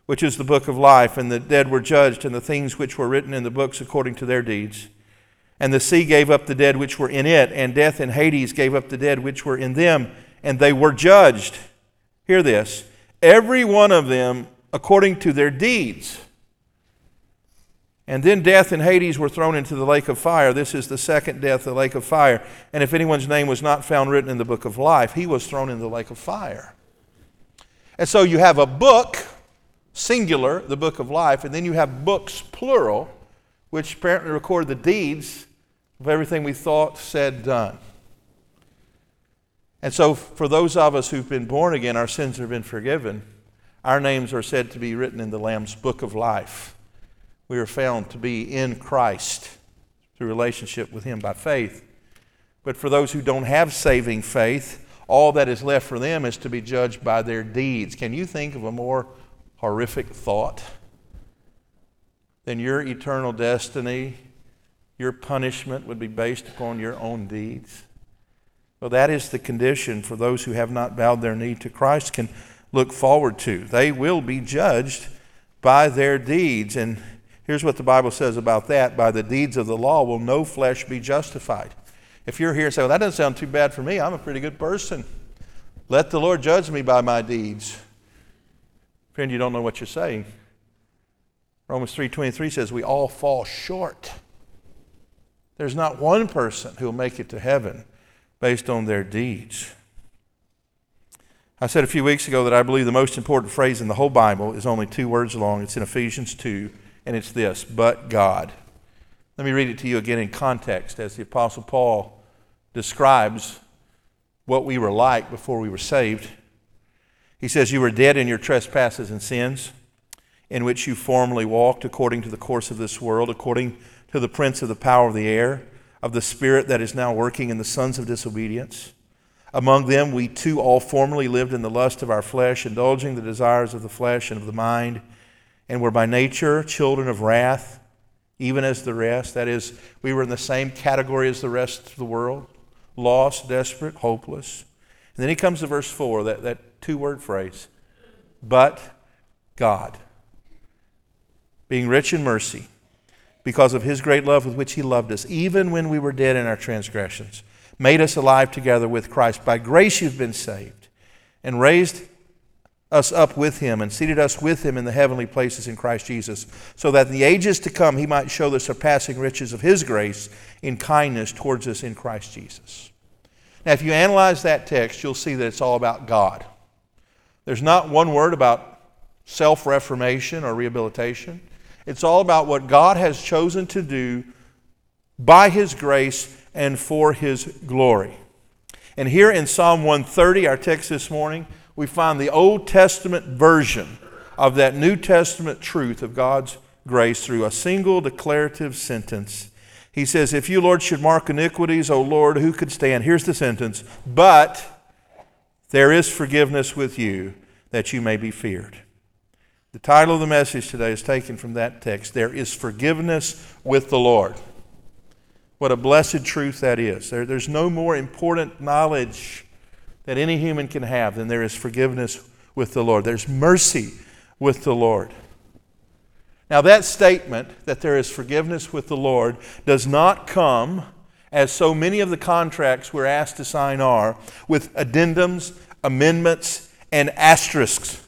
which 0.05 0.23
is 0.23 0.37
the 0.37 0.43
book 0.43 0.67
of 0.67 0.77
life. 0.77 1.17
And 1.17 1.31
the 1.31 1.39
dead 1.39 1.69
were 1.69 1.79
judged, 1.79 2.25
and 2.25 2.33
the 2.33 2.41
things 2.41 2.79
which 2.79 2.97
were 2.97 3.07
written 3.07 3.33
in 3.33 3.43
the 3.43 3.51
books 3.51 3.81
according 3.81 4.15
to 4.15 4.25
their 4.25 4.41
deeds. 4.41 4.87
And 5.59 5.73
the 5.73 5.79
sea 5.79 6.05
gave 6.05 6.29
up 6.29 6.45
the 6.45 6.55
dead 6.55 6.77
which 6.77 6.97
were 6.97 7.09
in 7.09 7.25
it, 7.25 7.51
and 7.51 7.75
death 7.75 7.99
and 7.99 8.13
Hades 8.13 8.53
gave 8.53 8.73
up 8.73 8.89
the 8.89 8.97
dead 8.97 9.19
which 9.19 9.45
were 9.45 9.57
in 9.57 9.73
them, 9.73 10.11
and 10.41 10.59
they 10.59 10.71
were 10.71 10.93
judged. 10.93 11.57
Hear 12.25 12.41
this 12.41 12.85
every 13.21 13.65
one 13.65 13.91
of 13.91 14.07
them 14.07 14.47
according 14.71 15.19
to 15.19 15.33
their 15.33 15.51
deeds. 15.51 16.21
And 18.07 18.23
then 18.23 18.41
death 18.41 18.71
and 18.71 18.81
Hades 18.81 19.19
were 19.19 19.29
thrown 19.29 19.55
into 19.55 19.75
the 19.75 19.85
lake 19.85 20.07
of 20.07 20.17
fire. 20.17 20.51
This 20.51 20.73
is 20.73 20.87
the 20.87 20.97
second 20.97 21.41
death, 21.41 21.65
the 21.65 21.73
lake 21.73 21.93
of 21.93 22.03
fire. 22.03 22.43
And 22.73 22.81
if 22.81 22.95
anyone's 22.95 23.27
name 23.27 23.45
was 23.45 23.61
not 23.61 23.85
found 23.85 24.09
written 24.09 24.31
in 24.31 24.39
the 24.39 24.45
book 24.45 24.65
of 24.65 24.79
life, 24.79 25.13
he 25.13 25.27
was 25.27 25.45
thrown 25.45 25.69
into 25.69 25.83
the 25.83 25.89
lake 25.89 26.09
of 26.09 26.17
fire. 26.17 26.73
And 27.99 28.09
so 28.09 28.23
you 28.23 28.39
have 28.39 28.57
a 28.57 28.65
book, 28.65 29.17
singular, 29.93 30.59
the 30.61 30.77
book 30.77 30.97
of 30.97 31.11
life, 31.11 31.43
and 31.43 31.53
then 31.53 31.65
you 31.65 31.73
have 31.73 32.03
books, 32.03 32.41
plural, 32.51 33.11
which 33.69 33.93
apparently 33.95 34.31
record 34.31 34.67
the 34.67 34.75
deeds 34.75 35.45
of 35.99 36.07
everything 36.07 36.43
we 36.43 36.53
thought, 36.53 36.97
said, 36.97 37.43
done. 37.43 37.77
And 39.81 39.93
so 39.93 40.13
for 40.13 40.47
those 40.47 40.75
of 40.75 40.95
us 40.95 41.09
who've 41.09 41.27
been 41.27 41.45
born 41.45 41.73
again, 41.73 41.95
our 41.95 42.07
sins 42.07 42.37
have 42.37 42.49
been 42.49 42.63
forgiven. 42.63 43.23
Our 43.83 43.99
names 43.99 44.33
are 44.33 44.43
said 44.43 44.71
to 44.71 44.79
be 44.79 44.95
written 44.95 45.19
in 45.19 45.29
the 45.29 45.39
Lamb's 45.39 45.75
book 45.75 46.01
of 46.01 46.13
life 46.13 46.75
we 47.49 47.57
are 47.57 47.65
found 47.65 48.11
to 48.11 48.17
be 48.17 48.43
in 48.43 48.75
Christ 48.75 49.57
through 50.15 50.27
relationship 50.27 50.91
with 50.93 51.03
Him 51.03 51.19
by 51.19 51.33
faith. 51.33 51.83
But 52.63 52.77
for 52.77 52.89
those 52.89 53.11
who 53.11 53.21
don't 53.21 53.43
have 53.43 53.73
saving 53.73 54.21
faith, 54.21 54.85
all 55.07 55.31
that 55.31 55.49
is 55.49 55.63
left 55.63 55.87
for 55.87 55.97
them 55.97 56.25
is 56.25 56.37
to 56.37 56.49
be 56.49 56.61
judged 56.61 57.03
by 57.03 57.23
their 57.23 57.43
deeds. 57.43 57.95
Can 57.95 58.13
you 58.13 58.27
think 58.27 58.53
of 58.53 58.63
a 58.63 58.71
more 58.71 59.07
horrific 59.57 60.07
thought 60.07 60.61
than 62.45 62.59
your 62.59 62.81
eternal 62.81 63.33
destiny, 63.33 64.17
your 64.99 65.11
punishment 65.11 65.87
would 65.87 65.97
be 65.97 66.07
based 66.07 66.47
upon 66.47 66.79
your 66.79 66.99
own 66.99 67.25
deeds? 67.25 67.83
Well, 68.79 68.91
that 68.91 69.09
is 69.09 69.29
the 69.29 69.39
condition 69.39 70.03
for 70.03 70.15
those 70.15 70.43
who 70.43 70.51
have 70.51 70.69
not 70.69 70.95
bowed 70.95 71.21
their 71.21 71.35
knee 71.35 71.55
to 71.55 71.69
Christ 71.69 72.13
can 72.13 72.29
look 72.71 72.93
forward 72.93 73.39
to. 73.39 73.63
They 73.65 73.91
will 73.91 74.21
be 74.21 74.39
judged 74.39 75.07
by 75.61 75.89
their 75.89 76.19
deeds. 76.19 76.75
And 76.75 77.01
Here's 77.49 77.63
what 77.63 77.77
the 77.77 77.83
Bible 77.83 78.11
says 78.11 78.37
about 78.37 78.67
that 78.67 78.95
by 78.95 79.09
the 79.09 79.23
deeds 79.23 79.57
of 79.57 79.65
the 79.65 79.75
law 79.75 80.03
will 80.03 80.19
no 80.19 80.45
flesh 80.45 80.83
be 80.83 80.99
justified. 80.99 81.73
If 82.27 82.39
you're 82.39 82.53
here 82.53 82.65
and 82.65 82.73
say, 82.75 82.83
well, 82.83 82.89
that 82.89 82.99
doesn't 82.99 83.17
sound 83.17 83.37
too 83.37 83.47
bad 83.47 83.73
for 83.73 83.81
me, 83.81 83.99
I'm 83.99 84.13
a 84.13 84.19
pretty 84.19 84.39
good 84.39 84.59
person. 84.59 85.03
Let 85.87 86.11
the 86.11 86.19
Lord 86.19 86.43
judge 86.43 86.69
me 86.69 86.83
by 86.83 87.01
my 87.01 87.23
deeds. 87.23 87.81
Friend, 89.13 89.31
you 89.31 89.39
don't 89.39 89.51
know 89.51 89.63
what 89.63 89.79
you're 89.79 89.87
saying. 89.87 90.25
Romans 91.67 91.95
3:23 91.95 92.51
says 92.51 92.71
we 92.71 92.83
all 92.83 93.07
fall 93.07 93.45
short. 93.45 94.11
There's 95.59 95.75
not 95.75 95.99
one 95.99 96.29
person 96.29 96.73
who 96.79 96.85
will 96.85 96.93
make 96.93 97.19
it 97.19 97.27
to 97.29 97.39
heaven 97.39 97.83
based 98.39 98.69
on 98.69 98.85
their 98.85 99.03
deeds. 99.03 99.75
I 101.59 101.67
said 101.67 101.83
a 101.83 101.87
few 101.87 102.01
weeks 102.01 102.29
ago 102.29 102.45
that 102.45 102.53
I 102.53 102.63
believe 102.63 102.85
the 102.85 102.93
most 102.93 103.17
important 103.17 103.51
phrase 103.51 103.81
in 103.81 103.89
the 103.89 103.95
whole 103.95 104.09
Bible 104.09 104.53
is 104.53 104.65
only 104.65 104.85
two 104.85 105.09
words 105.09 105.35
long. 105.35 105.61
It's 105.61 105.75
in 105.75 105.83
Ephesians 105.83 106.33
2 106.33 106.69
and 107.05 107.13
it's 107.13 107.33
this 107.33 107.65
but 107.65 108.09
God. 108.09 108.53
Let 109.37 109.43
me 109.43 109.51
read 109.51 109.67
it 109.67 109.77
to 109.79 109.89
you 109.89 109.97
again 109.97 110.17
in 110.17 110.29
context 110.29 110.97
as 110.97 111.17
the 111.17 111.23
Apostle 111.23 111.63
Paul 111.63 112.23
describes 112.73 113.59
what 114.45 114.63
we 114.63 114.77
were 114.77 114.93
like 114.93 115.29
before 115.29 115.59
we 115.59 115.67
were 115.67 115.77
saved. 115.77 116.29
He 117.37 117.49
says, 117.49 117.73
You 117.73 117.81
were 117.81 117.91
dead 117.91 118.15
in 118.15 118.29
your 118.29 118.37
trespasses 118.37 119.11
and 119.11 119.21
sins, 119.21 119.73
in 120.49 120.63
which 120.63 120.87
you 120.87 120.95
formerly 120.95 121.45
walked 121.45 121.85
according 121.85 122.21
to 122.23 122.29
the 122.29 122.37
course 122.37 122.71
of 122.71 122.77
this 122.77 123.01
world, 123.01 123.29
according 123.29 123.77
to 124.11 124.19
the 124.19 124.29
prince 124.29 124.61
of 124.61 124.69
the 124.69 124.75
power 124.75 125.07
of 125.07 125.13
the 125.13 125.27
air, 125.27 125.63
of 126.01 126.13
the 126.13 126.21
spirit 126.21 126.67
that 126.67 126.81
is 126.81 126.95
now 126.95 127.13
working 127.13 127.49
in 127.49 127.57
the 127.57 127.63
sons 127.63 127.99
of 127.99 128.07
disobedience. 128.07 128.93
Among 129.53 129.87
them, 129.87 130.11
we 130.11 130.27
too 130.27 130.59
all 130.59 130.79
formerly 130.79 131.27
lived 131.27 131.53
in 131.53 131.61
the 131.61 131.69
lust 131.69 132.01
of 132.01 132.09
our 132.09 132.21
flesh, 132.21 132.65
indulging 132.65 133.15
the 133.15 133.21
desires 133.21 133.73
of 133.73 133.81
the 133.81 133.89
flesh 133.89 134.31
and 134.31 134.39
of 134.39 134.45
the 134.45 134.53
mind 134.53 135.01
and 135.69 135.81
were 135.81 135.91
by 135.91 136.07
nature 136.07 136.63
children 136.63 137.07
of 137.07 137.21
wrath, 137.21 137.79
even 138.39 138.63
as 138.63 138.83
the 138.83 138.93
rest. 138.93 139.35
That 139.35 139.47
is, 139.47 139.79
we 140.01 140.13
were 140.13 140.23
in 140.23 140.29
the 140.29 140.37
same 140.37 140.71
category 140.71 141.29
as 141.29 141.41
the 141.41 141.49
rest 141.49 141.87
of 141.87 141.95
the 141.95 142.05
world 142.05 142.47
lost, 142.95 143.47
desperate, 143.47 143.95
hopeless. 143.95 144.65
And 145.15 145.23
then 145.23 145.29
he 145.29 145.35
comes 145.35 145.59
to 145.59 145.67
verse 145.67 145.89
4, 145.89 146.23
that, 146.23 146.43
that 146.43 146.81
two 146.81 146.97
word 146.97 147.21
phrase, 147.21 147.67
but 148.41 148.81
God, 149.55 149.97
being 151.69 151.87
rich 151.87 152.11
in 152.11 152.23
mercy, 152.23 152.67
because 153.43 153.73
of 153.73 153.83
his 153.83 154.01
great 154.01 154.25
love 154.25 154.45
with 154.45 154.55
which 154.55 154.73
he 154.73 154.81
loved 154.81 155.11
us, 155.11 155.25
even 155.29 155.71
when 155.71 155.87
we 155.87 155.99
were 155.99 156.11
dead 156.11 156.35
in 156.35 156.45
our 156.45 156.57
transgressions, 156.57 157.41
made 157.77 158.01
us 158.01 158.17
alive 158.17 158.51
together 158.51 158.87
with 158.87 159.09
Christ. 159.09 159.45
By 159.45 159.57
grace 159.57 160.01
you've 160.01 160.17
been 160.17 160.33
saved, 160.33 160.89
and 161.43 161.61
raised 161.61 162.03
us 162.91 163.11
up 163.11 163.37
with 163.37 163.59
him 163.59 163.81
and 163.81 163.93
seated 163.93 164.17
us 164.17 164.41
with 164.41 164.65
him 164.65 164.77
in 164.77 164.83
the 164.83 164.91
heavenly 164.91 165.27
places 165.27 165.67
in 165.67 165.75
Christ 165.75 166.07
Jesus, 166.07 166.47
so 166.75 166.91
that 166.91 167.07
in 167.07 167.13
the 167.13 167.23
ages 167.23 167.59
to 167.59 167.69
come 167.69 167.97
he 167.97 168.07
might 168.07 168.31
show 168.31 168.49
the 168.49 168.59
surpassing 168.59 169.19
riches 169.19 169.53
of 169.53 169.61
his 169.61 169.83
grace 169.83 170.29
in 170.61 170.75
kindness 170.75 171.31
towards 171.31 171.67
us 171.67 171.83
in 171.83 171.93
Christ 171.93 172.33
Jesus. 172.33 172.91
Now, 173.65 173.73
if 173.73 173.83
you 173.83 173.91
analyze 173.91 174.41
that 174.43 174.65
text, 174.65 175.03
you'll 175.03 175.13
see 175.13 175.35
that 175.35 175.45
it's 175.45 175.61
all 175.61 175.75
about 175.75 176.07
God. 176.07 176.45
There's 177.45 177.61
not 177.61 177.89
one 177.89 178.13
word 178.13 178.33
about 178.33 178.79
self 179.25 179.65
reformation 179.65 180.43
or 180.43 180.55
rehabilitation. 180.55 181.41
It's 181.89 182.03
all 182.03 182.21
about 182.21 182.45
what 182.45 182.67
God 182.67 182.97
has 182.97 183.19
chosen 183.19 183.65
to 183.67 183.81
do 183.81 184.23
by 185.17 185.49
his 185.49 185.73
grace 185.73 186.39
and 186.53 186.77
for 186.77 187.13
his 187.13 187.45
glory. 187.65 188.15
And 188.95 189.09
here 189.09 189.31
in 189.31 189.47
Psalm 189.47 189.83
130, 189.83 190.45
our 190.45 190.55
text 190.55 190.89
this 190.89 191.09
morning, 191.09 191.47
we 191.75 191.87
find 191.87 192.21
the 192.21 192.29
Old 192.29 192.67
Testament 192.67 193.25
version 193.25 193.97
of 194.37 194.53
that 194.53 194.75
New 194.75 194.97
Testament 194.97 195.61
truth 195.61 196.03
of 196.03 196.13
God's 196.13 196.59
grace 196.85 197.25
through 197.25 197.43
a 197.43 197.49
single 197.49 198.01
declarative 198.01 198.75
sentence. 198.75 199.49
He 199.91 200.05
says, 200.05 200.31
If 200.31 200.47
you, 200.47 200.61
Lord, 200.61 200.83
should 200.83 201.01
mark 201.01 201.27
iniquities, 201.31 201.89
O 201.89 202.03
Lord, 202.03 202.37
who 202.37 202.53
could 202.53 202.71
stand? 202.71 203.03
Here's 203.03 203.25
the 203.25 203.33
sentence 203.33 203.83
But 204.05 204.63
there 205.71 205.91
is 205.91 206.07
forgiveness 206.07 206.75
with 206.75 206.99
you 206.99 207.33
that 207.71 207.93
you 207.93 207.99
may 207.99 208.15
be 208.15 208.29
feared. 208.29 208.83
The 209.71 209.79
title 209.79 210.15
of 210.15 210.19
the 210.19 210.25
message 210.25 210.69
today 210.69 210.91
is 210.91 211.03
taken 211.03 211.37
from 211.37 211.53
that 211.53 211.79
text. 211.79 212.15
There 212.15 212.33
is 212.33 212.51
forgiveness 212.51 213.53
with 213.63 213.91
the 213.91 213.99
Lord. 213.99 214.33
What 215.59 215.71
a 215.71 215.75
blessed 215.75 216.25
truth 216.25 216.59
that 216.61 216.79
is. 216.79 217.11
There, 217.11 217.23
there's 217.23 217.47
no 217.47 217.69
more 217.69 217.95
important 217.95 218.59
knowledge 218.59 219.45
that 220.05 220.17
any 220.17 220.39
human 220.39 220.67
can 220.67 220.81
have, 220.81 221.13
than 221.13 221.27
there 221.27 221.43
is 221.43 221.53
forgiveness 221.53 222.27
with 222.55 222.73
the 222.73 222.83
Lord. 222.83 223.03
There's 223.03 223.27
mercy 223.27 223.93
with 224.39 224.63
the 224.63 224.73
Lord. 224.73 225.13
Now, 226.49 226.61
that 226.61 226.83
statement 226.83 227.49
that 227.65 227.81
there 227.81 227.95
is 227.95 228.09
forgiveness 228.09 228.73
with 228.73 228.87
the 228.87 228.97
Lord 228.97 229.37
does 229.67 229.85
not 229.85 230.25
come, 230.25 230.83
as 231.31 231.51
so 231.51 231.75
many 231.75 231.99
of 231.99 232.09
the 232.09 232.17
contracts 232.17 232.91
we're 232.91 233.05
asked 233.05 233.37
to 233.37 233.45
sign 233.45 233.81
are, 233.81 234.17
with 234.47 234.73
addendums, 234.73 235.55
amendments, 235.83 236.73
and 236.91 237.11
asterisks. 237.11 238.03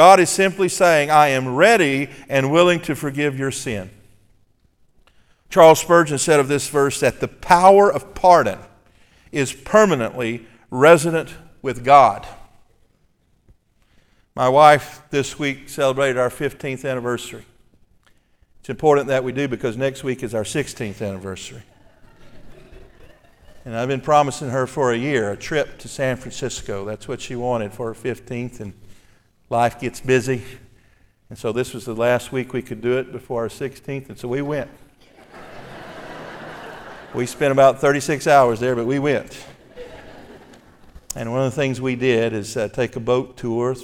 God 0.00 0.18
is 0.18 0.30
simply 0.30 0.70
saying, 0.70 1.10
I 1.10 1.28
am 1.28 1.56
ready 1.56 2.08
and 2.30 2.50
willing 2.50 2.80
to 2.84 2.94
forgive 2.94 3.38
your 3.38 3.50
sin. 3.50 3.90
Charles 5.50 5.78
Spurgeon 5.78 6.16
said 6.16 6.40
of 6.40 6.48
this 6.48 6.70
verse 6.70 7.00
that 7.00 7.20
the 7.20 7.28
power 7.28 7.92
of 7.92 8.14
pardon 8.14 8.58
is 9.30 9.52
permanently 9.52 10.46
resident 10.70 11.34
with 11.60 11.84
God. 11.84 12.26
My 14.34 14.48
wife 14.48 15.02
this 15.10 15.38
week 15.38 15.68
celebrated 15.68 16.16
our 16.16 16.30
15th 16.30 16.88
anniversary. 16.88 17.44
It's 18.60 18.70
important 18.70 19.08
that 19.08 19.22
we 19.22 19.32
do 19.32 19.48
because 19.48 19.76
next 19.76 20.02
week 20.02 20.22
is 20.22 20.34
our 20.34 20.44
16th 20.44 21.06
anniversary. 21.06 21.62
And 23.66 23.76
I've 23.76 23.88
been 23.88 24.00
promising 24.00 24.48
her 24.48 24.66
for 24.66 24.94
a 24.94 24.96
year 24.96 25.30
a 25.30 25.36
trip 25.36 25.76
to 25.80 25.88
San 25.88 26.16
Francisco. 26.16 26.86
That's 26.86 27.06
what 27.06 27.20
she 27.20 27.36
wanted 27.36 27.74
for 27.74 27.92
her 27.92 27.94
15th, 27.94 28.60
and 28.60 28.72
life 29.50 29.80
gets 29.80 30.00
busy. 30.00 30.42
And 31.28 31.38
so 31.38 31.52
this 31.52 31.74
was 31.74 31.84
the 31.84 31.94
last 31.94 32.32
week 32.32 32.52
we 32.52 32.62
could 32.62 32.80
do 32.80 32.98
it 32.98 33.12
before 33.12 33.42
our 33.42 33.48
16th, 33.48 34.08
and 34.08 34.18
so 34.18 34.28
we 34.28 34.42
went. 34.42 34.70
we 37.14 37.26
spent 37.26 37.52
about 37.52 37.80
36 37.80 38.26
hours 38.26 38.60
there, 38.60 38.74
but 38.74 38.86
we 38.86 38.98
went. 38.98 39.44
And 41.16 41.32
one 41.32 41.40
of 41.40 41.52
the 41.52 41.56
things 41.56 41.80
we 41.80 41.96
did 41.96 42.32
is 42.32 42.56
uh, 42.56 42.68
take 42.68 42.94
a 42.94 43.00
boat 43.00 43.36
tour 43.36 43.74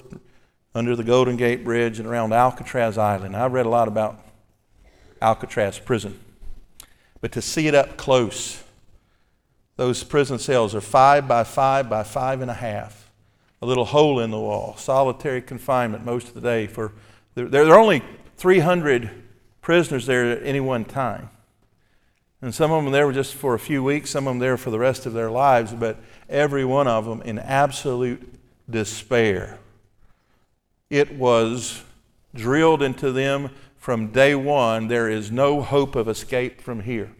under 0.74 0.94
the 0.94 1.02
Golden 1.02 1.36
Gate 1.36 1.64
Bridge 1.64 1.98
and 1.98 2.08
around 2.08 2.32
Alcatraz 2.32 2.96
Island. 2.96 3.36
I've 3.36 3.52
read 3.52 3.66
a 3.66 3.68
lot 3.68 3.88
about 3.88 4.20
Alcatraz 5.20 5.78
prison, 5.80 6.20
but 7.20 7.32
to 7.32 7.42
see 7.42 7.66
it 7.66 7.74
up 7.74 7.96
close, 7.96 8.62
those 9.76 10.04
prison 10.04 10.38
cells 10.38 10.74
are 10.74 10.80
five 10.80 11.26
by 11.26 11.42
five 11.42 11.90
by 11.90 12.04
five 12.04 12.40
and 12.40 12.50
a 12.50 12.54
half. 12.54 13.05
A 13.62 13.66
little 13.66 13.86
hole 13.86 14.20
in 14.20 14.30
the 14.30 14.38
wall, 14.38 14.76
solitary 14.76 15.40
confinement 15.40 16.04
most 16.04 16.28
of 16.28 16.34
the 16.34 16.40
day. 16.40 16.66
For 16.66 16.92
there, 17.34 17.48
there 17.48 17.64
are 17.66 17.78
only 17.78 18.02
300 18.36 19.10
prisoners 19.62 20.06
there 20.06 20.30
at 20.30 20.42
any 20.42 20.60
one 20.60 20.84
time. 20.84 21.30
And 22.42 22.54
some 22.54 22.70
of 22.70 22.84
them 22.84 22.92
there 22.92 23.06
were 23.06 23.12
just 23.12 23.34
for 23.34 23.54
a 23.54 23.58
few 23.58 23.82
weeks, 23.82 24.10
some 24.10 24.26
of 24.26 24.32
them 24.32 24.38
there 24.38 24.56
for 24.56 24.70
the 24.70 24.78
rest 24.78 25.06
of 25.06 25.14
their 25.14 25.30
lives, 25.30 25.72
but 25.72 25.98
every 26.28 26.64
one 26.64 26.86
of 26.86 27.06
them 27.06 27.22
in 27.22 27.38
absolute 27.38 28.34
despair. 28.68 29.58
It 30.90 31.14
was 31.14 31.82
drilled 32.34 32.82
into 32.82 33.10
them 33.10 33.50
from 33.76 34.08
day 34.08 34.34
one 34.34 34.88
there 34.88 35.08
is 35.08 35.30
no 35.30 35.62
hope 35.62 35.96
of 35.96 36.08
escape 36.08 36.60
from 36.60 36.80
here. 36.80 37.12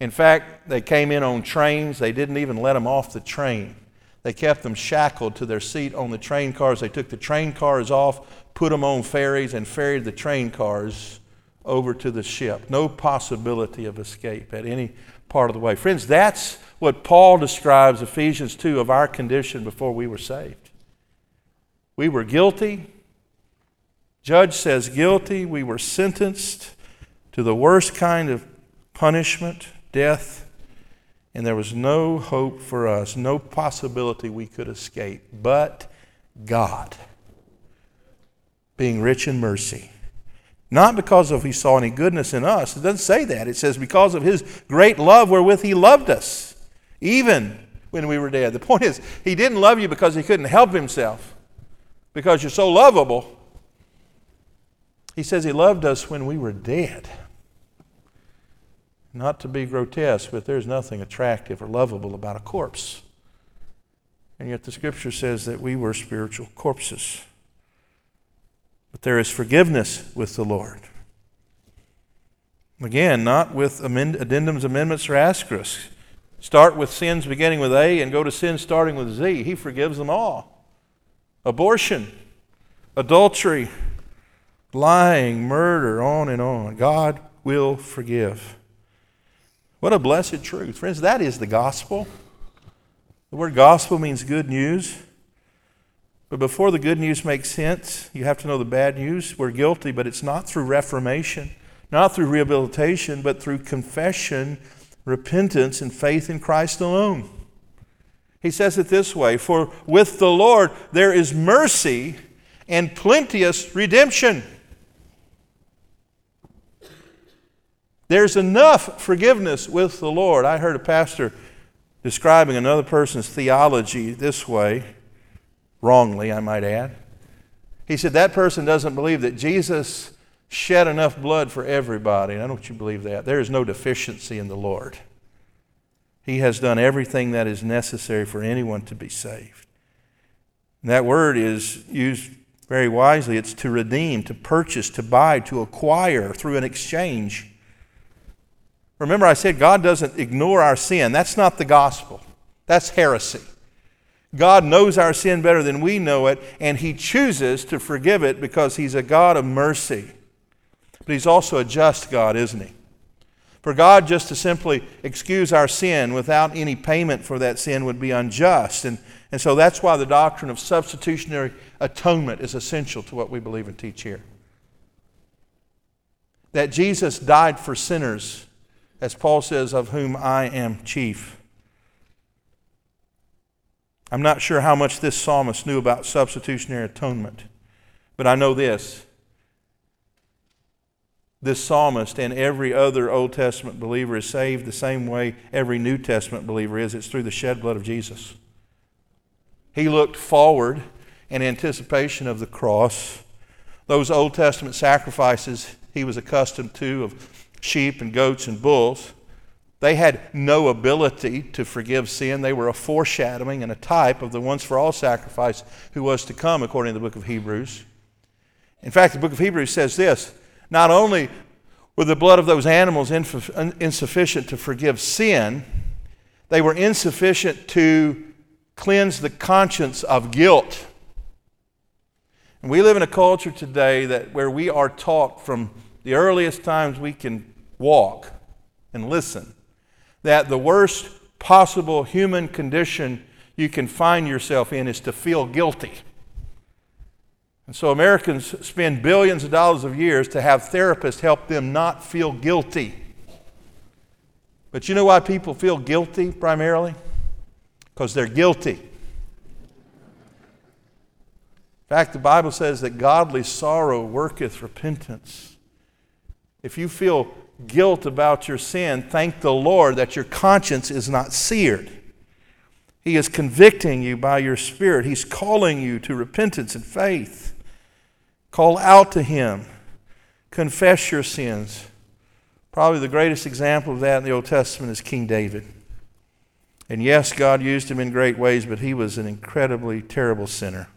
In 0.00 0.10
fact, 0.10 0.68
they 0.68 0.80
came 0.80 1.12
in 1.12 1.22
on 1.22 1.42
trains. 1.42 1.98
They 1.98 2.12
didn't 2.12 2.38
even 2.38 2.56
let 2.56 2.72
them 2.72 2.86
off 2.86 3.12
the 3.12 3.20
train. 3.20 3.76
They 4.22 4.32
kept 4.32 4.62
them 4.62 4.74
shackled 4.74 5.34
to 5.36 5.46
their 5.46 5.60
seat 5.60 5.94
on 5.94 6.10
the 6.10 6.18
train 6.18 6.52
cars. 6.52 6.80
They 6.80 6.88
took 6.88 7.08
the 7.08 7.16
train 7.16 7.52
cars 7.52 7.90
off, 7.90 8.44
put 8.54 8.70
them 8.70 8.84
on 8.84 9.02
ferries, 9.02 9.54
and 9.54 9.66
ferried 9.66 10.04
the 10.04 10.12
train 10.12 10.50
cars 10.50 11.20
over 11.64 11.94
to 11.94 12.10
the 12.10 12.22
ship. 12.22 12.70
No 12.70 12.88
possibility 12.88 13.84
of 13.84 13.98
escape 13.98 14.54
at 14.54 14.66
any 14.66 14.92
part 15.28 15.50
of 15.50 15.54
the 15.54 15.60
way. 15.60 15.74
Friends, 15.74 16.06
that's 16.06 16.56
what 16.78 17.04
Paul 17.04 17.38
describes, 17.38 18.02
Ephesians 18.02 18.54
2, 18.54 18.78
of 18.78 18.90
our 18.90 19.08
condition 19.08 19.64
before 19.64 19.92
we 19.92 20.06
were 20.06 20.18
saved. 20.18 20.70
We 21.96 22.08
were 22.08 22.24
guilty. 22.24 22.90
Judge 24.22 24.54
says 24.54 24.88
guilty. 24.88 25.44
We 25.44 25.62
were 25.62 25.78
sentenced 25.78 26.74
to 27.32 27.42
the 27.42 27.54
worst 27.54 27.94
kind 27.94 28.28
of 28.28 28.46
punishment 28.94 29.68
death, 29.90 30.41
and 31.34 31.46
there 31.46 31.56
was 31.56 31.74
no 31.74 32.18
hope 32.18 32.60
for 32.60 32.86
us, 32.86 33.16
no 33.16 33.38
possibility 33.38 34.28
we 34.28 34.46
could 34.46 34.68
escape. 34.68 35.22
But 35.32 35.90
God, 36.44 36.96
being 38.76 39.00
rich 39.00 39.26
in 39.26 39.40
mercy, 39.40 39.90
not 40.70 40.96
because 40.96 41.30
of 41.30 41.42
he 41.42 41.52
saw 41.52 41.76
any 41.76 41.90
goodness 41.90 42.32
in 42.32 42.44
us. 42.44 42.76
It 42.76 42.82
doesn't 42.82 42.98
say 42.98 43.24
that. 43.26 43.46
It 43.46 43.56
says 43.56 43.76
because 43.76 44.14
of 44.14 44.22
his 44.22 44.62
great 44.68 44.98
love 44.98 45.28
wherewith 45.28 45.62
he 45.62 45.74
loved 45.74 46.08
us, 46.08 46.56
even 47.00 47.58
when 47.90 48.08
we 48.08 48.18
were 48.18 48.30
dead. 48.30 48.54
The 48.54 48.58
point 48.58 48.82
is, 48.82 49.00
he 49.22 49.34
didn't 49.34 49.60
love 49.60 49.78
you 49.78 49.88
because 49.88 50.14
he 50.14 50.22
couldn't 50.22 50.46
help 50.46 50.72
himself, 50.72 51.34
because 52.14 52.42
you're 52.42 52.50
so 52.50 52.70
lovable. 52.70 53.38
He 55.14 55.22
says 55.22 55.44
he 55.44 55.52
loved 55.52 55.84
us 55.84 56.08
when 56.08 56.24
we 56.24 56.38
were 56.38 56.52
dead. 56.52 57.06
Not 59.14 59.40
to 59.40 59.48
be 59.48 59.66
grotesque, 59.66 60.30
but 60.30 60.46
there's 60.46 60.66
nothing 60.66 61.00
attractive 61.00 61.60
or 61.60 61.66
lovable 61.66 62.14
about 62.14 62.36
a 62.36 62.40
corpse. 62.40 63.02
And 64.38 64.48
yet 64.48 64.64
the 64.64 64.72
scripture 64.72 65.10
says 65.10 65.44
that 65.44 65.60
we 65.60 65.76
were 65.76 65.94
spiritual 65.94 66.48
corpses. 66.54 67.22
But 68.90 69.02
there 69.02 69.18
is 69.18 69.30
forgiveness 69.30 70.10
with 70.14 70.36
the 70.36 70.44
Lord. 70.44 70.80
Again, 72.80 73.22
not 73.22 73.54
with 73.54 73.80
addendums, 73.80 74.64
amendments, 74.64 75.08
or 75.08 75.14
asterisks. 75.14 75.88
Start 76.40 76.76
with 76.76 76.90
sins 76.90 77.24
beginning 77.24 77.60
with 77.60 77.72
A 77.72 78.00
and 78.00 78.10
go 78.10 78.24
to 78.24 78.32
sins 78.32 78.62
starting 78.62 78.96
with 78.96 79.14
Z. 79.14 79.44
He 79.44 79.54
forgives 79.54 79.98
them 79.98 80.10
all. 80.10 80.66
Abortion, 81.44 82.10
adultery, 82.96 83.68
lying, 84.72 85.42
murder, 85.42 86.02
on 86.02 86.28
and 86.28 86.42
on. 86.42 86.74
God 86.74 87.20
will 87.44 87.76
forgive. 87.76 88.56
What 89.82 89.92
a 89.92 89.98
blessed 89.98 90.44
truth. 90.44 90.78
Friends, 90.78 91.00
that 91.00 91.20
is 91.20 91.40
the 91.40 91.46
gospel. 91.48 92.06
The 93.30 93.36
word 93.36 93.56
gospel 93.56 93.98
means 93.98 94.22
good 94.22 94.48
news. 94.48 94.96
But 96.28 96.38
before 96.38 96.70
the 96.70 96.78
good 96.78 97.00
news 97.00 97.24
makes 97.24 97.50
sense, 97.50 98.08
you 98.12 98.22
have 98.22 98.38
to 98.38 98.46
know 98.46 98.58
the 98.58 98.64
bad 98.64 98.96
news. 98.96 99.36
We're 99.36 99.50
guilty, 99.50 99.90
but 99.90 100.06
it's 100.06 100.22
not 100.22 100.48
through 100.48 100.66
reformation, 100.66 101.50
not 101.90 102.14
through 102.14 102.28
rehabilitation, 102.28 103.22
but 103.22 103.42
through 103.42 103.58
confession, 103.58 104.58
repentance, 105.04 105.82
and 105.82 105.92
faith 105.92 106.30
in 106.30 106.38
Christ 106.38 106.80
alone. 106.80 107.28
He 108.38 108.52
says 108.52 108.78
it 108.78 108.86
this 108.86 109.16
way 109.16 109.36
For 109.36 109.72
with 109.84 110.20
the 110.20 110.30
Lord 110.30 110.70
there 110.92 111.12
is 111.12 111.34
mercy 111.34 112.18
and 112.68 112.94
plenteous 112.94 113.74
redemption. 113.74 114.44
There's 118.12 118.36
enough 118.36 119.00
forgiveness 119.00 119.70
with 119.70 119.98
the 119.98 120.12
Lord. 120.12 120.44
I 120.44 120.58
heard 120.58 120.76
a 120.76 120.78
pastor 120.78 121.32
describing 122.02 122.56
another 122.56 122.82
person's 122.82 123.26
theology 123.26 124.12
this 124.12 124.46
way, 124.46 124.84
wrongly, 125.80 126.30
I 126.30 126.40
might 126.40 126.62
add. 126.62 126.94
He 127.86 127.96
said 127.96 128.12
that 128.12 128.34
person 128.34 128.66
doesn't 128.66 128.94
believe 128.94 129.22
that 129.22 129.38
Jesus 129.38 130.12
shed 130.50 130.88
enough 130.88 131.18
blood 131.22 131.50
for 131.50 131.64
everybody. 131.64 132.34
And 132.34 132.42
I 132.42 132.46
don't 132.46 132.68
you 132.68 132.74
believe 132.74 133.02
that. 133.04 133.24
There 133.24 133.40
is 133.40 133.48
no 133.48 133.64
deficiency 133.64 134.38
in 134.38 134.48
the 134.48 134.58
Lord. 134.58 134.98
He 136.22 136.40
has 136.40 136.60
done 136.60 136.78
everything 136.78 137.30
that 137.30 137.46
is 137.46 137.64
necessary 137.64 138.26
for 138.26 138.42
anyone 138.42 138.82
to 138.82 138.94
be 138.94 139.08
saved. 139.08 139.66
And 140.82 140.90
that 140.90 141.06
word 141.06 141.38
is 141.38 141.88
used 141.88 142.30
very 142.68 142.88
wisely. 142.88 143.38
It's 143.38 143.54
to 143.54 143.70
redeem, 143.70 144.22
to 144.24 144.34
purchase, 144.34 144.90
to 144.90 145.02
buy, 145.02 145.40
to 145.40 145.62
acquire 145.62 146.34
through 146.34 146.58
an 146.58 146.64
exchange. 146.64 147.48
Remember, 149.02 149.26
I 149.26 149.34
said 149.34 149.58
God 149.58 149.82
doesn't 149.82 150.16
ignore 150.16 150.62
our 150.62 150.76
sin. 150.76 151.10
That's 151.10 151.36
not 151.36 151.58
the 151.58 151.64
gospel, 151.64 152.20
that's 152.66 152.90
heresy. 152.90 153.40
God 154.36 154.64
knows 154.64 154.96
our 154.96 155.12
sin 155.12 155.42
better 155.42 155.60
than 155.60 155.80
we 155.80 155.98
know 155.98 156.28
it, 156.28 156.40
and 156.60 156.78
He 156.78 156.94
chooses 156.94 157.64
to 157.66 157.80
forgive 157.80 158.22
it 158.22 158.40
because 158.40 158.76
He's 158.76 158.94
a 158.94 159.02
God 159.02 159.36
of 159.36 159.44
mercy. 159.44 160.12
But 161.04 161.14
He's 161.14 161.26
also 161.26 161.58
a 161.58 161.64
just 161.64 162.12
God, 162.12 162.36
isn't 162.36 162.60
He? 162.60 162.72
For 163.60 163.74
God 163.74 164.06
just 164.06 164.28
to 164.28 164.36
simply 164.36 164.84
excuse 165.02 165.52
our 165.52 165.66
sin 165.66 166.14
without 166.14 166.56
any 166.56 166.76
payment 166.76 167.24
for 167.24 167.40
that 167.40 167.58
sin 167.58 167.84
would 167.84 167.98
be 167.98 168.12
unjust. 168.12 168.84
And, 168.84 168.98
and 169.32 169.40
so 169.40 169.56
that's 169.56 169.82
why 169.82 169.96
the 169.96 170.06
doctrine 170.06 170.50
of 170.50 170.60
substitutionary 170.60 171.52
atonement 171.80 172.40
is 172.40 172.54
essential 172.54 173.02
to 173.02 173.16
what 173.16 173.30
we 173.30 173.40
believe 173.40 173.66
and 173.66 173.76
teach 173.76 174.02
here. 174.02 174.22
That 176.52 176.70
Jesus 176.70 177.18
died 177.18 177.58
for 177.58 177.74
sinners 177.74 178.46
as 179.02 179.16
Paul 179.16 179.42
says, 179.42 179.74
of 179.74 179.88
whom 179.88 180.14
I 180.14 180.44
am 180.44 180.84
chief. 180.84 181.36
I'm 184.12 184.22
not 184.22 184.40
sure 184.40 184.60
how 184.60 184.76
much 184.76 185.00
this 185.00 185.20
psalmist 185.20 185.66
knew 185.66 185.76
about 185.76 186.06
substitutionary 186.06 186.84
atonement, 186.84 187.44
but 188.16 188.28
I 188.28 188.36
know 188.36 188.54
this. 188.54 189.04
This 191.42 191.62
psalmist 191.62 192.20
and 192.20 192.32
every 192.32 192.72
other 192.72 193.10
Old 193.10 193.32
Testament 193.32 193.80
believer 193.80 194.18
is 194.18 194.28
saved 194.30 194.66
the 194.66 194.72
same 194.72 195.08
way 195.08 195.34
every 195.52 195.80
New 195.80 195.98
Testament 195.98 196.46
believer 196.46 196.78
is. 196.78 196.94
It's 196.94 197.08
through 197.08 197.24
the 197.24 197.32
shed 197.32 197.60
blood 197.60 197.74
of 197.74 197.82
Jesus. 197.82 198.34
He 199.74 199.88
looked 199.88 200.14
forward 200.14 200.80
in 201.28 201.42
anticipation 201.42 202.28
of 202.28 202.38
the 202.38 202.46
cross. 202.46 203.24
Those 203.88 204.12
Old 204.12 204.34
Testament 204.34 204.76
sacrifices 204.76 205.74
he 205.92 206.04
was 206.04 206.16
accustomed 206.16 206.74
to 206.74 207.02
of 207.02 207.41
sheep 207.62 208.02
and 208.02 208.12
goats 208.12 208.46
and 208.46 208.60
bulls. 208.60 209.12
They 209.80 209.94
had 209.94 210.20
no 210.34 210.68
ability 210.68 211.42
to 211.54 211.64
forgive 211.64 212.10
sin. 212.10 212.42
They 212.42 212.52
were 212.52 212.68
a 212.68 212.74
foreshadowing 212.74 213.62
and 213.62 213.72
a 213.72 213.76
type 213.76 214.20
of 214.20 214.30
the 214.30 214.40
once 214.40 214.62
for 214.62 214.78
all 214.78 214.92
sacrifice 214.92 215.64
who 215.92 216.02
was 216.02 216.24
to 216.26 216.34
come, 216.34 216.62
according 216.62 216.92
to 216.92 217.00
the 217.00 217.04
book 217.04 217.16
of 217.16 217.24
Hebrews. 217.24 217.84
In 218.82 218.90
fact, 218.90 219.14
the 219.14 219.20
book 219.20 219.32
of 219.32 219.38
Hebrews 219.38 219.70
says 219.70 219.96
this 219.96 220.34
not 220.70 220.90
only 220.90 221.30
were 221.96 222.04
the 222.04 222.16
blood 222.16 222.38
of 222.38 222.46
those 222.46 222.66
animals 222.66 223.10
insufficient 223.10 224.48
to 224.48 224.56
forgive 224.56 225.00
sin, 225.00 225.64
they 226.48 226.60
were 226.60 226.74
insufficient 226.74 227.68
to 227.68 228.24
cleanse 228.76 229.20
the 229.20 229.30
conscience 229.30 230.02
of 230.02 230.30
guilt. 230.30 230.86
And 232.62 232.70
we 232.70 232.82
live 232.82 232.96
in 232.96 233.02
a 233.02 233.08
culture 233.08 233.50
today 233.50 234.06
that 234.06 234.32
where 234.32 234.50
we 234.50 234.70
are 234.70 234.88
taught 234.88 235.44
from 235.44 235.70
the 236.04 236.14
earliest 236.14 236.62
times 236.62 236.98
we 236.98 237.12
can 237.12 237.51
walk 237.82 238.32
and 238.94 239.10
listen 239.10 239.54
that 240.22 240.48
the 240.48 240.56
worst 240.56 241.10
possible 241.38 242.04
human 242.04 242.48
condition 242.48 243.24
you 243.56 243.68
can 243.68 243.86
find 243.86 244.26
yourself 244.26 244.72
in 244.72 244.88
is 244.88 245.00
to 245.00 245.12
feel 245.12 245.44
guilty. 245.46 245.92
And 247.66 247.76
so 247.76 247.90
Americans 247.90 248.66
spend 248.66 249.02
billions 249.02 249.44
of 249.44 249.50
dollars 249.50 249.84
of 249.84 249.96
years 249.96 250.28
to 250.28 250.40
have 250.40 250.62
therapists 250.62 251.20
help 251.20 251.48
them 251.48 251.72
not 251.72 252.04
feel 252.04 252.32
guilty. 252.32 252.94
But 254.70 254.88
you 254.88 254.94
know 254.94 255.04
why 255.04 255.20
people 255.20 255.54
feel 255.54 255.78
guilty 255.78 256.32
primarily? 256.32 256.94
Because 257.92 258.14
they're 258.14 258.26
guilty. 258.26 258.72
In 258.72 258.88
fact, 261.88 262.14
the 262.14 262.18
Bible 262.18 262.50
says 262.50 262.80
that 262.80 262.96
godly 262.96 263.42
sorrow 263.42 264.02
worketh 264.04 264.62
repentance. 264.62 265.56
If 266.62 266.78
you 266.78 266.88
feel 266.88 267.34
guilt 267.66 268.06
about 268.06 268.48
your 268.48 268.58
sin, 268.58 269.02
thank 269.02 269.40
the 269.40 269.52
Lord 269.52 269.96
that 269.96 270.16
your 270.16 270.24
conscience 270.24 270.90
is 270.90 271.08
not 271.08 271.32
seared. 271.32 271.90
He 273.00 273.16
is 273.16 273.28
convicting 273.28 274.02
you 274.02 274.16
by 274.16 274.38
your 274.38 274.56
Spirit. 274.56 275.04
He's 275.04 275.24
calling 275.24 275.82
you 275.82 275.98
to 276.00 276.14
repentance 276.14 276.74
and 276.74 276.84
faith. 276.84 277.54
Call 278.50 278.78
out 278.78 279.10
to 279.12 279.22
Him. 279.22 279.66
Confess 280.50 281.10
your 281.10 281.22
sins. 281.22 281.86
Probably 282.70 283.00
the 283.00 283.08
greatest 283.08 283.46
example 283.46 283.92
of 283.92 284.00
that 284.00 284.18
in 284.18 284.24
the 284.24 284.30
Old 284.30 284.46
Testament 284.46 284.92
is 284.92 285.00
King 285.00 285.26
David. 285.26 285.66
And 286.88 287.02
yes, 287.02 287.32
God 287.32 287.62
used 287.62 287.90
him 287.90 287.98
in 287.98 288.10
great 288.10 288.36
ways, 288.36 288.66
but 288.66 288.80
he 288.80 288.92
was 288.92 289.16
an 289.16 289.26
incredibly 289.26 290.02
terrible 290.02 290.46
sinner. 290.46 290.88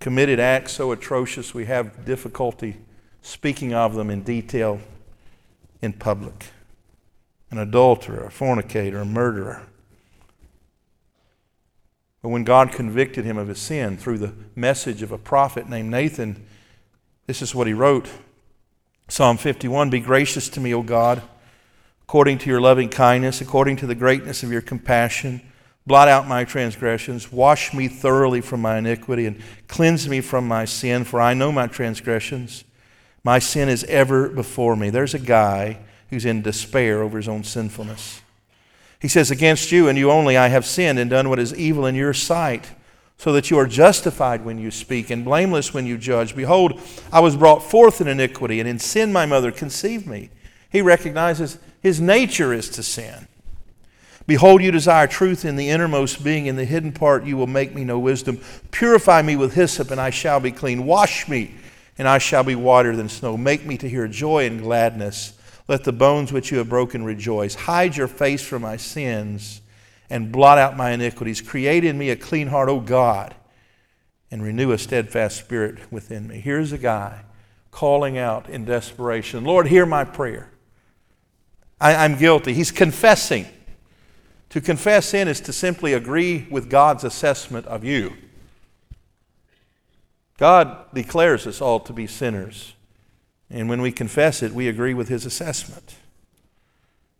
Committed 0.00 0.38
acts 0.38 0.72
so 0.72 0.92
atrocious 0.92 1.54
we 1.54 1.64
have 1.64 2.04
difficulty 2.04 2.76
speaking 3.22 3.72
of 3.72 3.94
them 3.94 4.10
in 4.10 4.22
detail 4.22 4.80
in 5.82 5.92
public. 5.92 6.46
An 7.50 7.58
adulterer, 7.58 8.24
a 8.24 8.30
fornicator, 8.30 8.98
a 8.98 9.04
murderer. 9.04 9.62
But 12.22 12.30
when 12.30 12.44
God 12.44 12.72
convicted 12.72 13.24
him 13.24 13.38
of 13.38 13.48
his 13.48 13.60
sin 13.60 13.96
through 13.96 14.18
the 14.18 14.32
message 14.56 15.02
of 15.02 15.12
a 15.12 15.18
prophet 15.18 15.68
named 15.68 15.90
Nathan, 15.90 16.44
this 17.26 17.40
is 17.40 17.54
what 17.54 17.66
he 17.66 17.72
wrote 17.72 18.08
Psalm 19.08 19.36
51 19.36 19.90
Be 19.90 20.00
gracious 20.00 20.48
to 20.48 20.60
me, 20.60 20.74
O 20.74 20.82
God, 20.82 21.22
according 22.02 22.38
to 22.38 22.50
your 22.50 22.60
loving 22.60 22.88
kindness, 22.88 23.40
according 23.40 23.76
to 23.76 23.86
the 23.86 23.94
greatness 23.94 24.42
of 24.42 24.50
your 24.50 24.60
compassion. 24.60 25.40
Blot 25.86 26.08
out 26.08 26.26
my 26.26 26.42
transgressions, 26.42 27.30
wash 27.30 27.72
me 27.72 27.86
thoroughly 27.86 28.40
from 28.40 28.60
my 28.60 28.78
iniquity, 28.78 29.26
and 29.26 29.40
cleanse 29.68 30.08
me 30.08 30.20
from 30.20 30.48
my 30.48 30.64
sin, 30.64 31.04
for 31.04 31.20
I 31.20 31.32
know 31.32 31.52
my 31.52 31.68
transgressions. 31.68 32.64
My 33.26 33.40
sin 33.40 33.68
is 33.68 33.82
ever 33.88 34.28
before 34.28 34.76
me. 34.76 34.88
There's 34.88 35.12
a 35.12 35.18
guy 35.18 35.78
who's 36.10 36.24
in 36.24 36.42
despair 36.42 37.02
over 37.02 37.16
his 37.16 37.26
own 37.26 37.42
sinfulness. 37.42 38.22
He 39.00 39.08
says, 39.08 39.32
Against 39.32 39.72
you 39.72 39.88
and 39.88 39.98
you 39.98 40.12
only 40.12 40.36
I 40.36 40.46
have 40.46 40.64
sinned 40.64 41.00
and 41.00 41.10
done 41.10 41.28
what 41.28 41.40
is 41.40 41.52
evil 41.52 41.86
in 41.86 41.96
your 41.96 42.14
sight 42.14 42.70
so 43.18 43.32
that 43.32 43.50
you 43.50 43.58
are 43.58 43.66
justified 43.66 44.44
when 44.44 44.58
you 44.58 44.70
speak 44.70 45.10
and 45.10 45.24
blameless 45.24 45.74
when 45.74 45.86
you 45.86 45.98
judge. 45.98 46.36
Behold, 46.36 46.80
I 47.12 47.18
was 47.18 47.36
brought 47.36 47.64
forth 47.64 48.00
in 48.00 48.06
iniquity, 48.06 48.60
and 48.60 48.68
in 48.68 48.78
sin 48.78 49.12
my 49.12 49.26
mother 49.26 49.50
conceived 49.50 50.06
me. 50.06 50.30
He 50.70 50.80
recognizes 50.80 51.58
his 51.82 52.00
nature 52.00 52.52
is 52.52 52.68
to 52.70 52.84
sin. 52.84 53.26
Behold, 54.28 54.62
you 54.62 54.70
desire 54.70 55.08
truth 55.08 55.44
in 55.44 55.56
the 55.56 55.68
innermost 55.68 56.22
being, 56.22 56.46
in 56.46 56.54
the 56.54 56.64
hidden 56.64 56.92
part 56.92 57.24
you 57.24 57.36
will 57.36 57.48
make 57.48 57.74
me 57.74 57.82
know 57.82 57.98
wisdom. 57.98 58.38
Purify 58.70 59.20
me 59.22 59.34
with 59.34 59.54
hyssop, 59.54 59.90
and 59.90 60.00
I 60.00 60.10
shall 60.10 60.38
be 60.38 60.52
clean. 60.52 60.86
Wash 60.86 61.28
me, 61.28 61.56
and 61.98 62.08
I 62.08 62.18
shall 62.18 62.44
be 62.44 62.54
whiter 62.54 62.94
than 62.94 63.08
snow. 63.08 63.36
Make 63.36 63.64
me 63.64 63.76
to 63.78 63.88
hear 63.88 64.06
joy 64.08 64.46
and 64.46 64.60
gladness. 64.60 65.32
Let 65.68 65.84
the 65.84 65.92
bones 65.92 66.32
which 66.32 66.50
you 66.50 66.58
have 66.58 66.68
broken 66.68 67.04
rejoice. 67.04 67.54
Hide 67.54 67.96
your 67.96 68.08
face 68.08 68.42
from 68.42 68.62
my 68.62 68.76
sins 68.76 69.62
and 70.10 70.30
blot 70.30 70.58
out 70.58 70.76
my 70.76 70.90
iniquities. 70.92 71.40
Create 71.40 71.84
in 71.84 71.98
me 71.98 72.10
a 72.10 72.16
clean 72.16 72.48
heart, 72.48 72.68
O 72.68 72.80
God, 72.80 73.34
and 74.30 74.42
renew 74.42 74.72
a 74.72 74.78
steadfast 74.78 75.38
spirit 75.38 75.90
within 75.90 76.28
me. 76.28 76.40
Here's 76.40 76.72
a 76.72 76.78
guy 76.78 77.22
calling 77.70 78.16
out 78.16 78.48
in 78.48 78.64
desperation 78.64 79.44
Lord, 79.44 79.66
hear 79.68 79.86
my 79.86 80.04
prayer. 80.04 80.50
I, 81.80 82.04
am 82.04 82.16
guilty. 82.16 82.54
He's 82.54 82.70
confessing. 82.70 83.46
To 84.50 84.60
confess 84.60 85.06
sin 85.06 85.28
is 85.28 85.40
to 85.42 85.52
simply 85.52 85.92
agree 85.92 86.46
with 86.50 86.70
God's 86.70 87.04
assessment 87.04 87.66
of 87.66 87.84
you. 87.84 88.14
God 90.38 90.92
declares 90.92 91.46
us 91.46 91.60
all 91.60 91.80
to 91.80 91.92
be 91.92 92.06
sinners. 92.06 92.74
And 93.48 93.68
when 93.68 93.80
we 93.80 93.92
confess 93.92 94.42
it, 94.42 94.52
we 94.52 94.68
agree 94.68 94.94
with 94.94 95.08
his 95.08 95.24
assessment. 95.24 95.96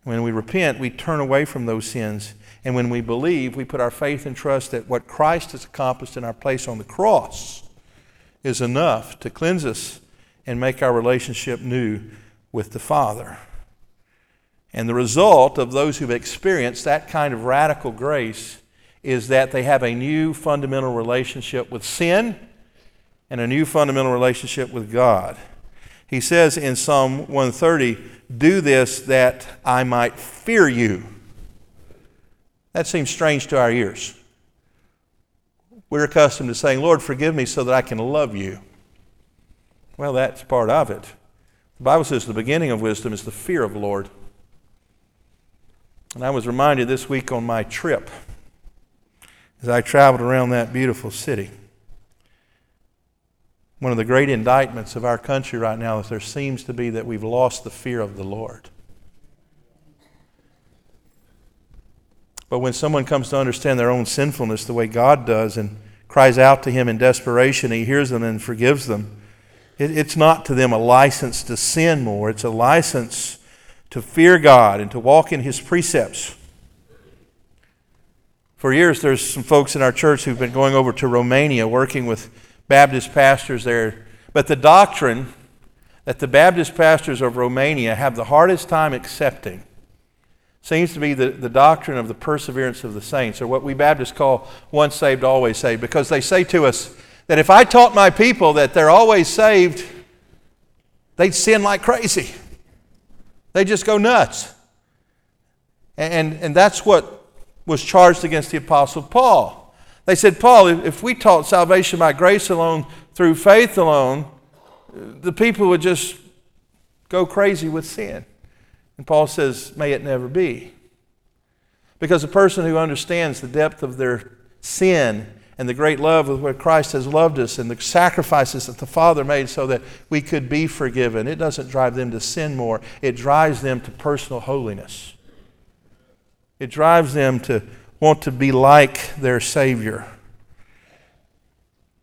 When 0.04 0.22
we 0.22 0.32
repent, 0.32 0.78
we 0.78 0.90
turn 0.90 1.20
away 1.20 1.44
from 1.44 1.66
those 1.66 1.86
sins 1.86 2.34
and 2.66 2.74
when 2.74 2.90
we 2.90 3.00
believe, 3.00 3.54
we 3.54 3.64
put 3.64 3.80
our 3.80 3.92
faith 3.92 4.26
and 4.26 4.34
trust 4.34 4.72
that 4.72 4.88
what 4.88 5.06
Christ 5.06 5.52
has 5.52 5.64
accomplished 5.64 6.16
in 6.16 6.24
our 6.24 6.32
place 6.32 6.66
on 6.66 6.78
the 6.78 6.84
cross 6.84 7.62
is 8.42 8.60
enough 8.60 9.20
to 9.20 9.30
cleanse 9.30 9.64
us 9.64 10.00
and 10.48 10.58
make 10.58 10.82
our 10.82 10.92
relationship 10.92 11.60
new 11.60 12.00
with 12.50 12.72
the 12.72 12.80
Father. 12.80 13.38
And 14.72 14.88
the 14.88 14.94
result 14.94 15.58
of 15.58 15.70
those 15.70 15.98
who've 15.98 16.10
experienced 16.10 16.84
that 16.86 17.06
kind 17.06 17.32
of 17.32 17.44
radical 17.44 17.92
grace 17.92 18.60
is 19.04 19.28
that 19.28 19.52
they 19.52 19.62
have 19.62 19.84
a 19.84 19.94
new 19.94 20.34
fundamental 20.34 20.92
relationship 20.92 21.70
with 21.70 21.84
sin 21.84 22.45
and 23.30 23.40
a 23.40 23.46
new 23.46 23.64
fundamental 23.64 24.12
relationship 24.12 24.72
with 24.72 24.92
God. 24.92 25.36
He 26.06 26.20
says 26.20 26.56
in 26.56 26.76
Psalm 26.76 27.26
130, 27.26 27.98
Do 28.36 28.60
this 28.60 29.00
that 29.00 29.46
I 29.64 29.84
might 29.84 30.18
fear 30.18 30.68
you. 30.68 31.04
That 32.72 32.86
seems 32.86 33.10
strange 33.10 33.46
to 33.48 33.58
our 33.58 33.70
ears. 33.70 34.16
We're 35.88 36.04
accustomed 36.04 36.48
to 36.48 36.54
saying, 36.54 36.80
Lord, 36.80 37.02
forgive 37.02 37.34
me 37.34 37.44
so 37.44 37.64
that 37.64 37.74
I 37.74 37.82
can 37.82 37.98
love 37.98 38.36
you. 38.36 38.60
Well, 39.96 40.12
that's 40.12 40.42
part 40.42 40.68
of 40.68 40.90
it. 40.90 41.02
The 41.78 41.84
Bible 41.84 42.04
says 42.04 42.26
the 42.26 42.34
beginning 42.34 42.70
of 42.70 42.80
wisdom 42.80 43.12
is 43.12 43.24
the 43.24 43.30
fear 43.30 43.62
of 43.62 43.72
the 43.72 43.78
Lord. 43.78 44.08
And 46.14 46.24
I 46.24 46.30
was 46.30 46.46
reminded 46.46 46.88
this 46.88 47.08
week 47.08 47.30
on 47.32 47.44
my 47.44 47.62
trip 47.62 48.10
as 49.62 49.68
I 49.68 49.80
traveled 49.80 50.20
around 50.20 50.50
that 50.50 50.72
beautiful 50.72 51.10
city. 51.10 51.50
One 53.78 53.92
of 53.92 53.98
the 53.98 54.04
great 54.04 54.30
indictments 54.30 54.96
of 54.96 55.04
our 55.04 55.18
country 55.18 55.58
right 55.58 55.78
now 55.78 55.98
is 55.98 56.08
there 56.08 56.18
seems 56.18 56.64
to 56.64 56.72
be 56.72 56.90
that 56.90 57.04
we've 57.04 57.22
lost 57.22 57.62
the 57.62 57.70
fear 57.70 58.00
of 58.00 58.16
the 58.16 58.24
Lord. 58.24 58.70
But 62.48 62.60
when 62.60 62.72
someone 62.72 63.04
comes 63.04 63.28
to 63.30 63.38
understand 63.38 63.78
their 63.78 63.90
own 63.90 64.06
sinfulness 64.06 64.64
the 64.64 64.72
way 64.72 64.86
God 64.86 65.26
does 65.26 65.56
and 65.56 65.76
cries 66.08 66.38
out 66.38 66.62
to 66.62 66.70
Him 66.70 66.88
in 66.88 66.96
desperation, 66.96 67.70
He 67.70 67.84
hears 67.84 68.08
them 68.10 68.22
and 68.22 68.40
forgives 68.40 68.86
them. 68.86 69.20
It, 69.78 69.90
it's 69.90 70.16
not 70.16 70.46
to 70.46 70.54
them 70.54 70.72
a 70.72 70.78
license 70.78 71.42
to 71.44 71.56
sin 71.56 72.02
more, 72.02 72.30
it's 72.30 72.44
a 72.44 72.50
license 72.50 73.38
to 73.90 74.00
fear 74.00 74.38
God 74.38 74.80
and 74.80 74.90
to 74.92 74.98
walk 74.98 75.32
in 75.32 75.40
His 75.40 75.60
precepts. 75.60 76.34
For 78.56 78.72
years, 78.72 79.02
there's 79.02 79.28
some 79.28 79.42
folks 79.42 79.76
in 79.76 79.82
our 79.82 79.92
church 79.92 80.24
who've 80.24 80.38
been 80.38 80.52
going 80.52 80.74
over 80.74 80.92
to 80.94 81.06
Romania 81.06 81.68
working 81.68 82.06
with 82.06 82.30
Baptist 82.68 83.12
pastors 83.12 83.64
there. 83.64 84.06
But 84.32 84.46
the 84.46 84.56
doctrine 84.56 85.32
that 86.04 86.18
the 86.18 86.28
Baptist 86.28 86.74
pastors 86.74 87.20
of 87.20 87.36
Romania 87.36 87.94
have 87.94 88.16
the 88.16 88.24
hardest 88.24 88.68
time 88.68 88.92
accepting 88.92 89.64
seems 90.62 90.92
to 90.94 90.98
be 90.98 91.14
the, 91.14 91.30
the 91.30 91.48
doctrine 91.48 91.96
of 91.96 92.08
the 92.08 92.14
perseverance 92.14 92.82
of 92.82 92.92
the 92.92 93.00
saints, 93.00 93.40
or 93.40 93.46
what 93.46 93.62
we 93.62 93.72
Baptists 93.72 94.10
call 94.12 94.48
once 94.72 94.96
saved, 94.96 95.22
always 95.22 95.56
saved, 95.56 95.80
because 95.80 96.08
they 96.08 96.20
say 96.20 96.42
to 96.42 96.66
us 96.66 96.92
that 97.28 97.38
if 97.38 97.50
I 97.50 97.62
taught 97.62 97.94
my 97.94 98.10
people 98.10 98.54
that 98.54 98.74
they're 98.74 98.90
always 98.90 99.28
saved, 99.28 99.84
they'd 101.14 101.34
sin 101.34 101.62
like 101.62 101.82
crazy. 101.82 102.34
They 103.52 103.64
just 103.64 103.86
go 103.86 103.96
nuts. 103.96 104.52
And, 105.96 106.34
and 106.34 106.54
that's 106.54 106.84
what 106.84 107.30
was 107.64 107.82
charged 107.82 108.24
against 108.24 108.50
the 108.50 108.58
Apostle 108.58 109.02
Paul. 109.02 109.65
They 110.06 110.14
said, 110.14 110.40
Paul, 110.40 110.68
if 110.68 111.02
we 111.02 111.14
taught 111.14 111.46
salvation 111.46 111.98
by 111.98 112.12
grace 112.12 112.48
alone, 112.48 112.86
through 113.14 113.34
faith 113.34 113.76
alone, 113.76 114.30
the 114.94 115.32
people 115.32 115.68
would 115.68 115.80
just 115.80 116.16
go 117.08 117.26
crazy 117.26 117.68
with 117.68 117.84
sin. 117.84 118.24
And 118.96 119.06
Paul 119.06 119.26
says, 119.26 119.76
May 119.76 119.92
it 119.92 120.02
never 120.02 120.28
be. 120.28 120.72
Because 121.98 122.22
a 122.22 122.28
person 122.28 122.64
who 122.66 122.76
understands 122.76 123.40
the 123.40 123.48
depth 123.48 123.82
of 123.82 123.96
their 123.96 124.32
sin 124.60 125.26
and 125.58 125.68
the 125.68 125.74
great 125.74 125.98
love 125.98 126.28
with 126.28 126.40
which 126.40 126.58
Christ 126.58 126.92
has 126.92 127.06
loved 127.06 127.38
us 127.38 127.58
and 127.58 127.70
the 127.70 127.80
sacrifices 127.80 128.66
that 128.66 128.78
the 128.78 128.86
Father 128.86 129.24
made 129.24 129.48
so 129.48 129.66
that 129.66 129.82
we 130.10 130.20
could 130.20 130.48
be 130.48 130.66
forgiven, 130.66 131.26
it 131.26 131.36
doesn't 131.36 131.68
drive 131.68 131.94
them 131.94 132.10
to 132.10 132.20
sin 132.20 132.54
more. 132.54 132.80
It 133.00 133.16
drives 133.16 133.62
them 133.62 133.80
to 133.80 133.90
personal 133.90 134.40
holiness. 134.40 135.14
It 136.58 136.70
drives 136.70 137.14
them 137.14 137.40
to 137.40 137.62
want 138.00 138.22
to 138.22 138.32
be 138.32 138.52
like 138.52 139.16
their 139.16 139.40
Savior. 139.40 140.06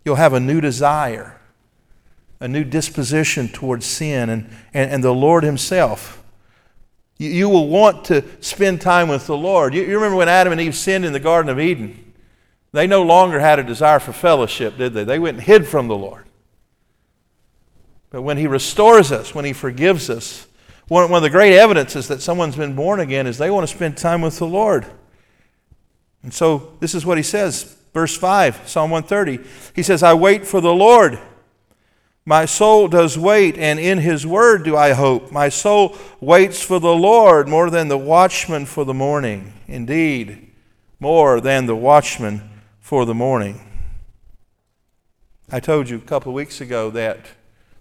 You'll 0.06 0.16
have 0.16 0.34
a 0.34 0.40
new 0.40 0.60
desire, 0.60 1.40
a 2.40 2.48
new 2.48 2.64
disposition 2.64 3.48
towards 3.48 3.86
sin, 3.86 4.30
and, 4.30 4.50
and, 4.74 4.92
and 4.92 5.04
the 5.04 5.14
Lord 5.14 5.44
Himself 5.44 6.24
You, 7.18 7.30
you 7.30 7.50
will 7.50 7.68
want 7.68 8.06
to 8.06 8.24
spend 8.42 8.82
time 8.82 9.08
with 9.08 9.28
the 9.28 9.38
Lord. 9.38 9.74
You, 9.74 9.84
you 9.84 9.96
remember 9.96 10.18
when 10.18 10.30
Adam 10.30 10.52
and 10.52 10.60
Eve 10.60 10.76
sinned 10.76 11.06
in 11.06 11.14
the 11.14 11.20
Garden 11.20 11.50
of 11.50 11.60
Eden? 11.60 12.14
They 12.72 12.88
no 12.88 13.04
longer 13.04 13.40
had 13.40 13.60
a 13.60 13.64
desire 13.64 14.00
for 14.00 14.14
fellowship, 14.14 14.78
did 14.78 14.94
they? 14.94 15.04
They 15.04 15.20
went 15.20 15.38
and 15.38 15.46
hid 15.46 15.68
from 15.68 15.88
the 15.88 15.96
Lord. 15.96 16.26
But 18.10 18.24
when 18.24 18.38
He 18.38 18.48
restores 18.48 19.12
us, 19.12 19.34
when 19.34 19.46
He 19.46 19.54
forgives 19.54 20.10
us, 20.10 20.48
one, 20.88 21.10
one 21.10 21.18
of 21.20 21.24
the 21.24 21.30
great 21.30 21.56
evidences 21.56 22.08
that 22.08 22.22
someone's 22.22 22.56
been 22.56 22.76
born 22.76 23.00
again 23.00 23.28
is 23.28 23.38
they 23.38 23.52
want 23.52 23.68
to 23.68 23.74
spend 23.74 23.96
time 23.96 24.22
with 24.22 24.40
the 24.40 24.48
Lord. 24.48 24.86
And 26.24 26.34
so 26.34 26.74
this 26.80 26.96
is 26.96 27.06
what 27.06 27.18
He 27.18 27.24
says, 27.24 27.78
verse 27.94 28.18
5, 28.18 28.68
Psalm 28.68 28.90
130. 28.90 29.48
He 29.76 29.84
says, 29.84 30.02
I 30.02 30.14
wait 30.14 30.48
for 30.48 30.62
the 30.62 30.74
Lord. 30.74 31.20
My 32.26 32.46
soul 32.46 32.88
does 32.88 33.18
wait, 33.18 33.58
and 33.58 33.80
in 33.80 33.98
his 33.98 34.26
word 34.26 34.64
do 34.64 34.78
I 34.78 34.94
hope. 34.94 35.30
My 35.30 35.50
soul 35.50 35.98
waits 36.22 36.64
for 36.64 36.80
the 36.80 36.96
Lord 36.96 37.50
more 37.50 37.70
than 37.70 37.90
the 37.90 37.98
watchman 37.98 38.66
for 38.66 38.86
the 38.86 38.94
morning. 38.94 39.54
Indeed, 39.68 40.52
more 41.02 41.42
than 41.42 41.66
the 41.66 41.76
watchman 41.76 42.50
for 42.80 43.06
the 43.06 43.14
morning. 43.14 43.60
I 45.52 45.60
told 45.60 45.90
you 45.90 45.98
a 45.98 46.02
couple 46.02 46.32
of 46.32 46.36
weeks 46.36 46.62
ago 46.62 46.90
that 46.92 47.20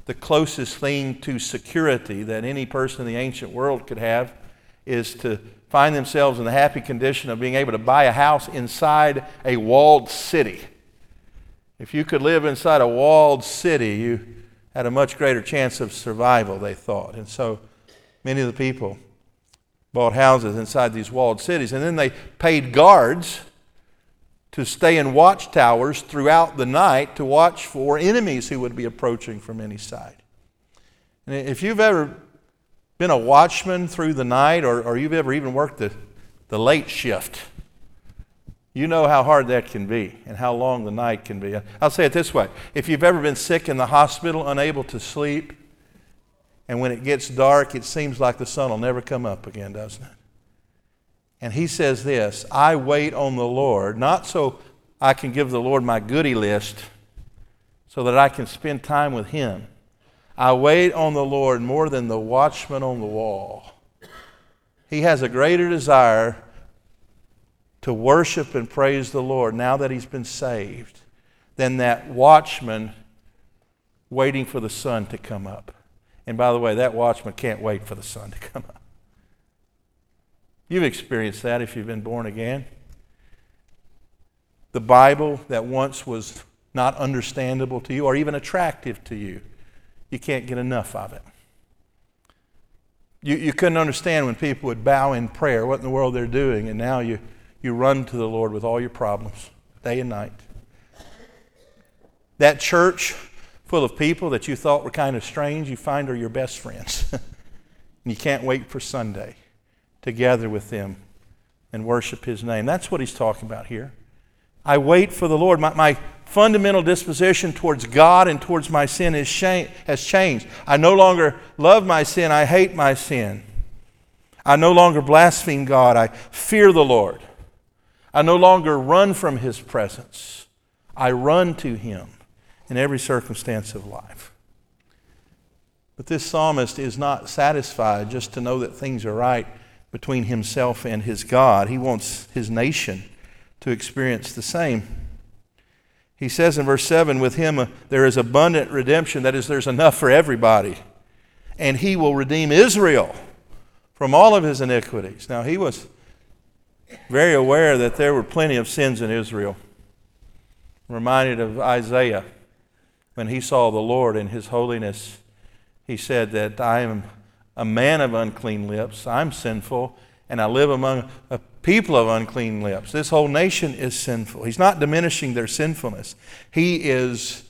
the 0.07 0.15
closest 0.15 0.77
thing 0.77 1.21
to 1.21 1.39
security 1.39 2.25
that 2.25 2.45
any 2.45 2.67
person 2.67 3.03
in 3.03 3.07
the 3.07 3.19
ancient 3.19 3.53
world 3.53 3.87
could 3.87 3.99
have 3.99 4.35
is 4.85 5.15
to 5.15 5.39
find 5.73 5.97
themselves 5.97 6.39
in 6.39 6.45
the 6.45 6.51
happy 6.51 6.83
condition 6.83 7.31
of 7.31 7.41
being 7.41 7.55
able 7.55 7.73
to 7.73 7.79
buy 7.79 8.05
a 8.05 8.13
house 8.13 8.47
inside 8.47 9.25
a 9.43 9.57
walled 9.57 10.11
city. 10.11 10.61
If 11.79 11.95
you 11.95 12.05
could 12.05 12.21
live 12.21 12.45
inside 12.45 12.83
a 12.83 12.87
walled 12.87 13.43
city, 13.43 13.95
you 13.95 14.21
had 14.75 14.85
a 14.85 14.91
much 14.91 15.17
greater 15.17 15.41
chance 15.41 15.81
of 15.81 15.95
survival, 15.95 16.59
they 16.59 16.75
thought. 16.75 17.15
And 17.15 17.27
so 17.27 17.59
many 18.23 18.43
of 18.43 18.49
the 18.49 18.53
people 18.53 18.99
bought 19.95 20.13
houses 20.13 20.57
inside 20.57 20.93
these 20.93 21.11
walled 21.11 21.41
cities. 21.41 21.73
And 21.73 21.83
then 21.83 21.97
they 21.97 22.11
paid 22.39 22.75
guards 22.75 23.41
to 24.51 24.67
stay 24.67 24.99
in 24.99 25.15
watchtowers 25.15 26.03
throughout 26.03 26.59
the 26.59 26.67
night 26.67 27.17
to 27.17 27.25
watch 27.25 27.65
for 27.65 27.97
enemies 27.97 28.51
who 28.51 28.61
would 28.61 28.77
be 28.77 28.85
approaching 28.85 29.41
from 29.41 29.59
any 29.59 29.79
side. 29.79 30.17
And 31.27 31.35
if 31.35 31.63
you've 31.63 31.81
ever 31.81 32.15
been 33.03 33.11
a 33.11 33.19
watchman 33.19 33.89
through 33.89 34.15
the 34.15 34.23
night 34.23 34.63
or, 34.63 34.81
or 34.81 34.97
you've 34.97 35.13
ever 35.13 35.33
even 35.33 35.53
worked 35.53 35.79
the, 35.79 35.91
the 36.47 36.59
late 36.59 36.89
shift, 36.89 37.43
you 38.75 38.87
know 38.87 39.09
how 39.09 39.25
hard 39.25 39.49
that 39.49 39.67
can 39.67 39.89
be 39.89 40.17
and 40.25 40.37
how 40.37 40.55
long 40.55 40.85
the 40.85 40.91
night 40.93 41.25
can 41.25 41.41
be. 41.41 41.59
I'll 41.81 41.91
say 41.91 42.05
it 42.05 42.13
this 42.13 42.33
way 42.33 42.47
if 42.77 42.89
you've 42.89 43.03
ever 43.03 43.21
been 43.21 43.35
sick 43.35 43.69
in 43.69 43.77
the 43.77 43.87
hospital, 43.87 44.49
unable 44.49 44.85
to 44.85 45.01
sleep, 45.01 45.53
and 46.69 46.81
when 46.81 46.93
it 46.93 47.03
gets 47.03 47.29
dark, 47.29 47.75
it 47.75 47.83
seems 47.83 48.21
like 48.21 48.39
the 48.39 48.47
sun 48.47 48.71
will 48.71 48.79
never 48.79 49.01
come 49.01 49.27
up 49.27 49.49
again, 49.49 49.73
doesn't 49.73 50.05
it? 50.05 50.13
And 51.41 51.53
he 51.55 51.67
says 51.67 52.05
this 52.05 52.47
I 52.53 52.77
wait 52.77 53.15
on 53.15 53.35
the 53.35 53.49
Lord, 53.49 53.99
not 53.99 54.29
so 54.29 54.61
I 55.01 55.13
can 55.13 55.33
give 55.33 55.51
the 55.51 55.61
Lord 55.61 55.83
my 55.83 55.99
goody 55.99 56.37
list 56.37 56.85
so 57.89 58.05
that 58.05 58.17
I 58.17 58.29
can 58.29 58.47
spend 58.47 58.85
time 58.85 59.13
with 59.13 59.31
him. 59.31 59.67
I 60.37 60.53
wait 60.55 60.93
on 60.93 61.15
the 61.15 61.25
Lord 61.25 61.61
more 61.61 61.89
than 61.89 62.09
the 62.09 62.19
watchman 62.19 62.83
on 62.83 63.01
the 63.01 63.07
wall. 63.07 63.73
He 64.89 65.03
has 65.03 65.23
a 65.23 65.29
greater 65.29 65.69
desire 65.69 66.43
to 67.83 67.93
worship 67.93 68.55
and 68.55 68.69
praise 68.69 69.11
the 69.11 69.23
Lord 69.23 69.55
now 69.55 69.77
that 69.77 69.91
he's 69.91 70.07
been 70.07 70.25
saved 70.25 71.01
than 71.57 71.79
that 71.79 72.09
watchman 72.09 72.93
waiting 74.09 74.45
for 74.45 74.61
the 74.61 74.71
sun 74.71 75.07
to 75.07 75.19
come 75.19 75.47
up. 75.47 75.75
And 76.27 76.39
by 76.39 76.53
the 76.53 76.59
way, 76.59 76.75
that 76.77 76.95
watchman 76.95 77.35
can't 77.35 77.61
wait 77.61 77.87
for 77.87 77.95
the 77.95 78.03
sun 78.03 78.31
to 78.31 78.39
come 78.39 78.65
up. 78.69 78.81
You've 80.69 80.85
experienced 80.85 81.43
that 81.43 81.61
if 81.61 81.77
you've 81.77 81.87
been 81.87 82.01
born 82.01 82.27
again. 82.27 82.65
The 84.73 84.81
Bible 84.81 85.41
that 85.49 85.65
once 85.65 86.07
was 86.07 86.45
not 86.73 86.97
understandable 86.97 87.81
to 87.83 87.93
you 87.93 88.07
or 88.07 88.17
even 88.17 88.35
attractive 88.35 89.03
to 89.05 89.15
you, 89.15 89.43
you 90.13 90.21
can't 90.21 90.47
get 90.47 90.59
enough 90.59 90.95
of 90.95 91.13
it. 91.13 91.23
You, 93.23 93.37
you 93.37 93.53
couldn't 93.53 93.79
understand 93.79 94.27
when 94.27 94.35
people 94.35 94.67
would 94.69 94.85
bow 94.85 95.13
in 95.13 95.29
prayer, 95.29 95.67
what 95.67 95.77
in 95.81 95.83
the 95.83 95.91
world 95.91 96.15
they're 96.15 96.27
doing, 96.27 96.69
and 96.69 96.79
now 96.79 97.01
you 97.01 97.19
you 97.63 97.73
run 97.73 98.05
to 98.05 98.17
the 98.17 98.29
Lord 98.29 98.53
with 98.53 98.65
all 98.65 98.81
your 98.81 98.91
problems, 98.91 99.51
day 99.83 100.01
and 100.01 100.11
night. 100.11 100.33
That 102.39 102.59
church 102.59 103.13
full 103.65 103.85
of 103.85 103.97
people 103.97 104.31
that 104.31 104.49
you 104.49 104.57
thought 104.57 104.85
were 104.85 104.91
kind 104.91 105.17
of 105.17 105.25
strange, 105.25 105.71
you 105.71 105.77
find 105.77 106.11
are 106.11 106.17
your 106.17 106.29
best 106.29 106.59
friends. 106.59 107.07
and 107.13 107.23
you 108.05 108.17
can't 108.17 108.43
wait 108.43 108.67
for 108.67 108.81
Sunday 108.81 109.37
to 110.03 110.13
gather 110.13 110.51
with 110.51 110.69
them 110.71 110.97
and 111.73 111.87
worship 111.87 112.25
His 112.25 112.43
name. 112.43 112.67
That's 112.67 112.91
what 112.91 113.01
He's 113.01 113.15
talking 113.15 113.49
about 113.49 113.69
here. 113.69 113.93
I 114.65 114.79
wait 114.79 115.13
for 115.13 115.29
the 115.29 115.39
Lord. 115.39 115.61
My, 115.61 115.73
my 115.75 115.97
fundamental 116.33 116.83
disposition 116.83 117.53
towards 117.53 117.85
God 117.85 118.27
and 118.27 118.41
towards 118.41 118.71
my 118.71 118.87
sin 118.87 119.15
is 119.15 119.29
has 119.87 120.03
changed. 120.03 120.47
I 120.67 120.79
no 120.79 120.95
longer 120.95 121.39
love 121.59 121.85
my 121.85 122.05
sin, 122.05 122.33
I 122.33 122.47
hate 122.47 122.75
my 122.75 122.95
sin. 122.95 123.43
I 124.45 124.57
no 124.57 124.73
longer 124.73 125.03
blaspheme 125.03 125.67
God, 125.67 125.99
I 125.99 126.07
fear 126.07 126.73
the 126.73 126.85
Lord. 126.85 127.21
I 128.15 128.23
no 128.23 128.37
longer 128.37 128.79
run 128.79 129.13
from 129.13 129.37
his 129.37 129.61
presence. 129.61 130.47
I 130.97 131.11
run 131.11 131.55
to 131.57 131.75
him 131.75 132.09
in 132.71 132.79
every 132.79 132.99
circumstance 132.99 133.75
of 133.75 133.87
life. 133.87 134.33
But 135.97 136.07
this 136.07 136.25
psalmist 136.25 136.79
is 136.79 136.97
not 136.97 137.29
satisfied 137.29 138.11
just 138.11 138.33
to 138.33 138.41
know 138.41 138.59
that 138.61 138.75
things 138.75 139.05
are 139.05 139.15
right 139.15 139.47
between 139.91 140.25
himself 140.25 140.87
and 140.87 141.03
his 141.03 141.25
God. 141.25 141.69
He 141.69 141.77
wants 141.77 142.27
his 142.33 142.51
nation 142.51 143.05
to 143.61 143.71
experience 143.71 144.33
the 144.33 144.41
same. 144.41 145.02
He 146.23 146.29
says 146.29 146.57
in 146.57 146.67
verse 146.67 146.85
7 146.85 147.19
with 147.19 147.35
him 147.35 147.59
uh, 147.59 147.67
there 147.89 148.07
is 148.07 148.17
abundant 148.17 148.71
redemption, 148.71 149.25
that 149.25 149.35
is, 149.35 149.49
there's 149.49 149.67
enough 149.67 149.99
for 149.99 150.09
everybody. 150.09 150.77
And 151.59 151.79
he 151.79 151.97
will 151.97 152.15
redeem 152.15 152.53
Israel 152.53 153.13
from 153.93 154.15
all 154.15 154.37
of 154.37 154.45
his 154.45 154.61
iniquities. 154.61 155.29
Now, 155.29 155.43
he 155.43 155.59
was 155.59 155.89
very 157.09 157.35
aware 157.35 157.77
that 157.77 157.97
there 157.97 158.15
were 158.15 158.23
plenty 158.23 158.55
of 158.55 158.69
sins 158.69 159.03
in 159.03 159.11
Israel. 159.11 159.57
reminded 160.87 161.41
of 161.41 161.59
Isaiah 161.59 162.23
when 163.15 163.27
he 163.27 163.41
saw 163.41 163.73
the 163.73 163.79
Lord 163.79 164.17
in 164.17 164.29
his 164.29 164.47
holiness. 164.47 165.19
He 165.89 165.97
said 165.97 166.31
that 166.31 166.61
I 166.61 166.83
am 166.83 167.03
a 167.57 167.65
man 167.65 168.01
of 168.01 168.15
unclean 168.15 168.69
lips, 168.69 169.09
I'm 169.09 169.33
sinful, 169.33 169.99
and 170.29 170.41
I 170.41 170.47
live 170.47 170.71
among 170.71 171.11
a 171.31 171.41
people 171.63 171.97
of 171.97 172.09
unclean 172.09 172.61
lips. 172.61 172.93
This 172.93 173.09
whole 173.09 173.29
nation 173.29 173.75
is 173.75 173.99
sinful. 173.99 174.45
He's 174.45 174.59
not 174.59 174.81
diminishing 174.81 175.35
their 175.35 175.47
sinfulness, 175.47 176.15
he 176.51 176.89
is 176.91 177.45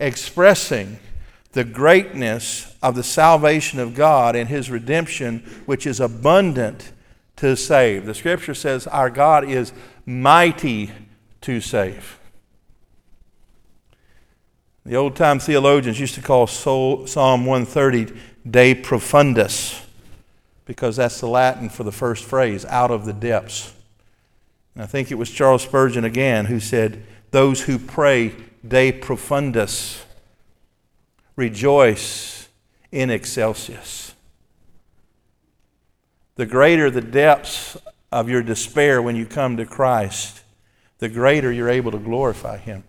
expressing 0.00 0.98
the 1.52 1.64
greatness 1.64 2.74
of 2.82 2.94
the 2.94 3.02
salvation 3.02 3.78
of 3.78 3.94
God 3.94 4.34
and 4.34 4.48
his 4.48 4.70
redemption, 4.70 5.40
which 5.66 5.86
is 5.86 6.00
abundant 6.00 6.92
to 7.36 7.56
save. 7.56 8.06
The 8.06 8.14
scripture 8.14 8.54
says 8.54 8.86
our 8.86 9.10
God 9.10 9.44
is 9.44 9.72
mighty 10.06 10.90
to 11.42 11.60
save. 11.60 12.18
The 14.84 14.96
old 14.96 15.14
time 15.14 15.38
theologians 15.38 16.00
used 16.00 16.14
to 16.16 16.22
call 16.22 16.46
Psalm 16.46 17.46
130 17.46 18.18
De 18.50 18.74
Profundis 18.74 19.84
because 20.72 20.96
that's 20.96 21.20
the 21.20 21.28
Latin 21.28 21.68
for 21.68 21.84
the 21.84 21.92
first 21.92 22.24
phrase, 22.24 22.64
out 22.64 22.90
of 22.90 23.04
the 23.04 23.12
depths. 23.12 23.74
And 24.74 24.82
I 24.82 24.86
think 24.86 25.10
it 25.10 25.16
was 25.16 25.30
Charles 25.30 25.62
Spurgeon 25.62 26.02
again 26.02 26.46
who 26.46 26.60
said, 26.60 27.04
Those 27.30 27.60
who 27.60 27.78
pray 27.78 28.34
De 28.66 28.90
Profundis 28.90 30.02
rejoice 31.36 32.48
in 32.90 33.10
excelsis 33.10 34.14
the 36.36 36.46
greater 36.46 36.90
the 36.90 37.02
depths 37.02 37.76
of 38.10 38.30
your 38.30 38.42
despair 38.42 39.02
when 39.02 39.14
you 39.14 39.26
come 39.26 39.58
to 39.58 39.66
Christ, 39.66 40.42
the 41.00 41.08
greater 41.10 41.52
you're 41.52 41.68
able 41.68 41.92
to 41.92 41.98
glorify 41.98 42.56
Him 42.56 42.84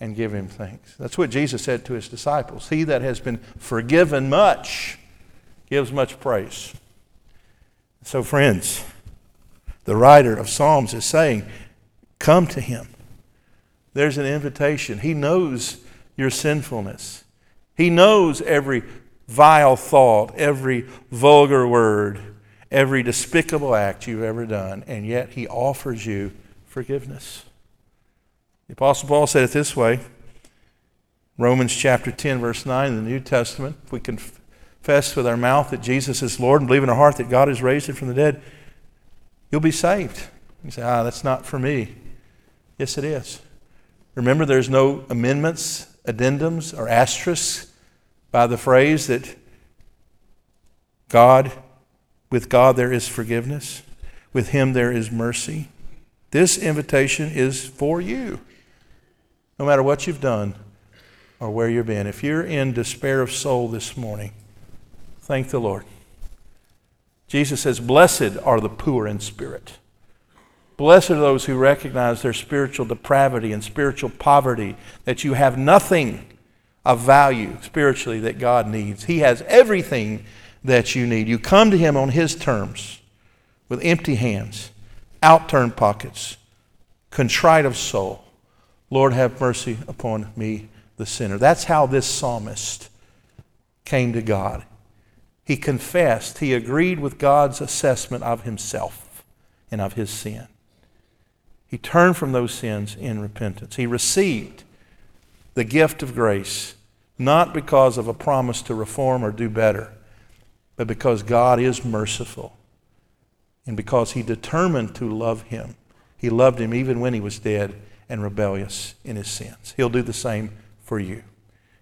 and 0.00 0.16
give 0.16 0.34
Him 0.34 0.48
thanks. 0.48 0.96
That's 0.96 1.16
what 1.16 1.30
Jesus 1.30 1.62
said 1.62 1.84
to 1.84 1.92
His 1.92 2.08
disciples. 2.08 2.70
He 2.70 2.82
that 2.84 3.02
has 3.02 3.20
been 3.20 3.38
forgiven 3.56 4.28
much 4.28 4.98
gives 5.68 5.92
much 5.92 6.18
praise. 6.18 6.74
So, 8.02 8.22
friends, 8.22 8.84
the 9.84 9.96
writer 9.96 10.36
of 10.36 10.48
Psalms 10.48 10.94
is 10.94 11.04
saying, 11.04 11.46
Come 12.18 12.46
to 12.48 12.60
Him. 12.60 12.88
There's 13.92 14.18
an 14.18 14.26
invitation. 14.26 15.00
He 15.00 15.14
knows 15.14 15.78
your 16.16 16.30
sinfulness, 16.30 17.24
He 17.76 17.90
knows 17.90 18.40
every 18.42 18.82
vile 19.28 19.76
thought, 19.76 20.34
every 20.36 20.82
vulgar 21.10 21.66
word 21.66 22.20
every 22.70 23.02
despicable 23.02 23.74
act 23.74 24.06
you've 24.06 24.22
ever 24.22 24.46
done, 24.46 24.84
and 24.86 25.06
yet 25.06 25.30
he 25.30 25.46
offers 25.48 26.06
you 26.06 26.32
forgiveness. 26.66 27.44
The 28.68 28.74
Apostle 28.74 29.08
Paul 29.08 29.26
said 29.26 29.44
it 29.44 29.50
this 29.50 29.76
way 29.76 30.00
Romans 31.36 31.74
chapter 31.74 32.12
10, 32.12 32.38
verse 32.40 32.64
9 32.64 32.88
in 32.88 32.96
the 32.96 33.10
New 33.10 33.20
Testament. 33.20 33.76
If 33.84 33.92
we 33.92 34.00
can 34.00 34.18
confess 34.82 35.14
with 35.14 35.26
our 35.26 35.36
mouth 35.36 35.70
that 35.70 35.82
Jesus 35.82 36.22
is 36.22 36.40
Lord 36.40 36.62
and 36.62 36.68
believe 36.68 36.82
in 36.82 36.88
our 36.88 36.96
heart 36.96 37.16
that 37.16 37.28
God 37.28 37.48
has 37.48 37.60
raised 37.60 37.88
him 37.88 37.94
from 37.94 38.08
the 38.08 38.14
dead, 38.14 38.40
you'll 39.50 39.60
be 39.60 39.70
saved. 39.70 40.26
You 40.64 40.70
say, 40.70 40.82
ah, 40.82 41.02
that's 41.02 41.22
not 41.22 41.44
for 41.44 41.58
me. 41.58 41.94
Yes, 42.78 42.96
it 42.96 43.04
is. 43.04 43.40
Remember, 44.14 44.46
there's 44.46 44.70
no 44.70 45.04
amendments, 45.10 45.86
addendums, 46.06 46.76
or 46.76 46.88
asterisks 46.88 47.72
by 48.30 48.46
the 48.46 48.56
phrase 48.56 49.06
that 49.08 49.36
God, 51.10 51.52
with 52.30 52.48
God 52.48 52.76
there 52.76 52.92
is 52.92 53.06
forgiveness, 53.06 53.82
with 54.32 54.48
Him 54.48 54.72
there 54.72 54.90
is 54.90 55.10
mercy. 55.10 55.68
This 56.30 56.56
invitation 56.56 57.28
is 57.30 57.66
for 57.66 58.00
you, 58.00 58.40
no 59.58 59.66
matter 59.66 59.82
what 59.82 60.06
you've 60.06 60.20
done 60.20 60.54
or 61.38 61.50
where 61.50 61.68
you've 61.68 61.86
been. 61.86 62.06
If 62.06 62.22
you're 62.22 62.44
in 62.44 62.72
despair 62.72 63.20
of 63.20 63.30
soul 63.30 63.68
this 63.68 63.96
morning, 63.96 64.32
thank 65.30 65.50
the 65.50 65.60
Lord. 65.60 65.84
Jesus 67.28 67.60
says, 67.60 67.78
Blessed 67.78 68.36
are 68.42 68.58
the 68.58 68.68
poor 68.68 69.06
in 69.06 69.20
spirit. 69.20 69.78
Blessed 70.76 71.12
are 71.12 71.20
those 71.20 71.44
who 71.44 71.56
recognize 71.56 72.22
their 72.22 72.32
spiritual 72.32 72.84
depravity 72.84 73.52
and 73.52 73.62
spiritual 73.62 74.10
poverty, 74.10 74.76
that 75.04 75.22
you 75.22 75.34
have 75.34 75.56
nothing 75.56 76.26
of 76.84 76.98
value 76.98 77.56
spiritually 77.62 78.18
that 78.18 78.40
God 78.40 78.66
needs. 78.66 79.04
He 79.04 79.20
has 79.20 79.42
everything 79.42 80.24
that 80.64 80.96
you 80.96 81.06
need. 81.06 81.28
You 81.28 81.38
come 81.38 81.70
to 81.70 81.78
Him 81.78 81.96
on 81.96 82.08
His 82.08 82.34
terms 82.34 83.00
with 83.68 83.84
empty 83.84 84.16
hands, 84.16 84.72
outturned 85.22 85.76
pockets, 85.76 86.38
contrite 87.10 87.66
of 87.66 87.76
soul. 87.76 88.24
Lord, 88.90 89.12
have 89.12 89.40
mercy 89.40 89.78
upon 89.86 90.32
me, 90.34 90.70
the 90.96 91.06
sinner. 91.06 91.38
That's 91.38 91.62
how 91.62 91.86
this 91.86 92.06
psalmist 92.06 92.90
came 93.84 94.12
to 94.14 94.22
God. 94.22 94.64
He 95.50 95.56
confessed, 95.56 96.38
he 96.38 96.54
agreed 96.54 97.00
with 97.00 97.18
God's 97.18 97.60
assessment 97.60 98.22
of 98.22 98.44
himself 98.44 99.24
and 99.68 99.80
of 99.80 99.94
his 99.94 100.08
sin. 100.08 100.46
He 101.66 101.76
turned 101.76 102.16
from 102.16 102.30
those 102.30 102.54
sins 102.54 102.94
in 102.94 103.18
repentance. 103.18 103.74
He 103.74 103.84
received 103.84 104.62
the 105.54 105.64
gift 105.64 106.04
of 106.04 106.14
grace, 106.14 106.76
not 107.18 107.52
because 107.52 107.98
of 107.98 108.06
a 108.06 108.14
promise 108.14 108.62
to 108.62 108.76
reform 108.76 109.24
or 109.24 109.32
do 109.32 109.48
better, 109.48 109.92
but 110.76 110.86
because 110.86 111.24
God 111.24 111.58
is 111.58 111.84
merciful 111.84 112.56
and 113.66 113.76
because 113.76 114.12
He 114.12 114.22
determined 114.22 114.94
to 114.94 115.12
love 115.12 115.42
him. 115.42 115.74
He 116.16 116.30
loved 116.30 116.60
him 116.60 116.72
even 116.72 117.00
when 117.00 117.12
he 117.12 117.20
was 117.20 117.40
dead 117.40 117.74
and 118.08 118.22
rebellious 118.22 118.94
in 119.02 119.16
his 119.16 119.26
sins. 119.26 119.74
He'll 119.76 119.88
do 119.88 120.02
the 120.02 120.12
same 120.12 120.52
for 120.80 121.00
you. 121.00 121.24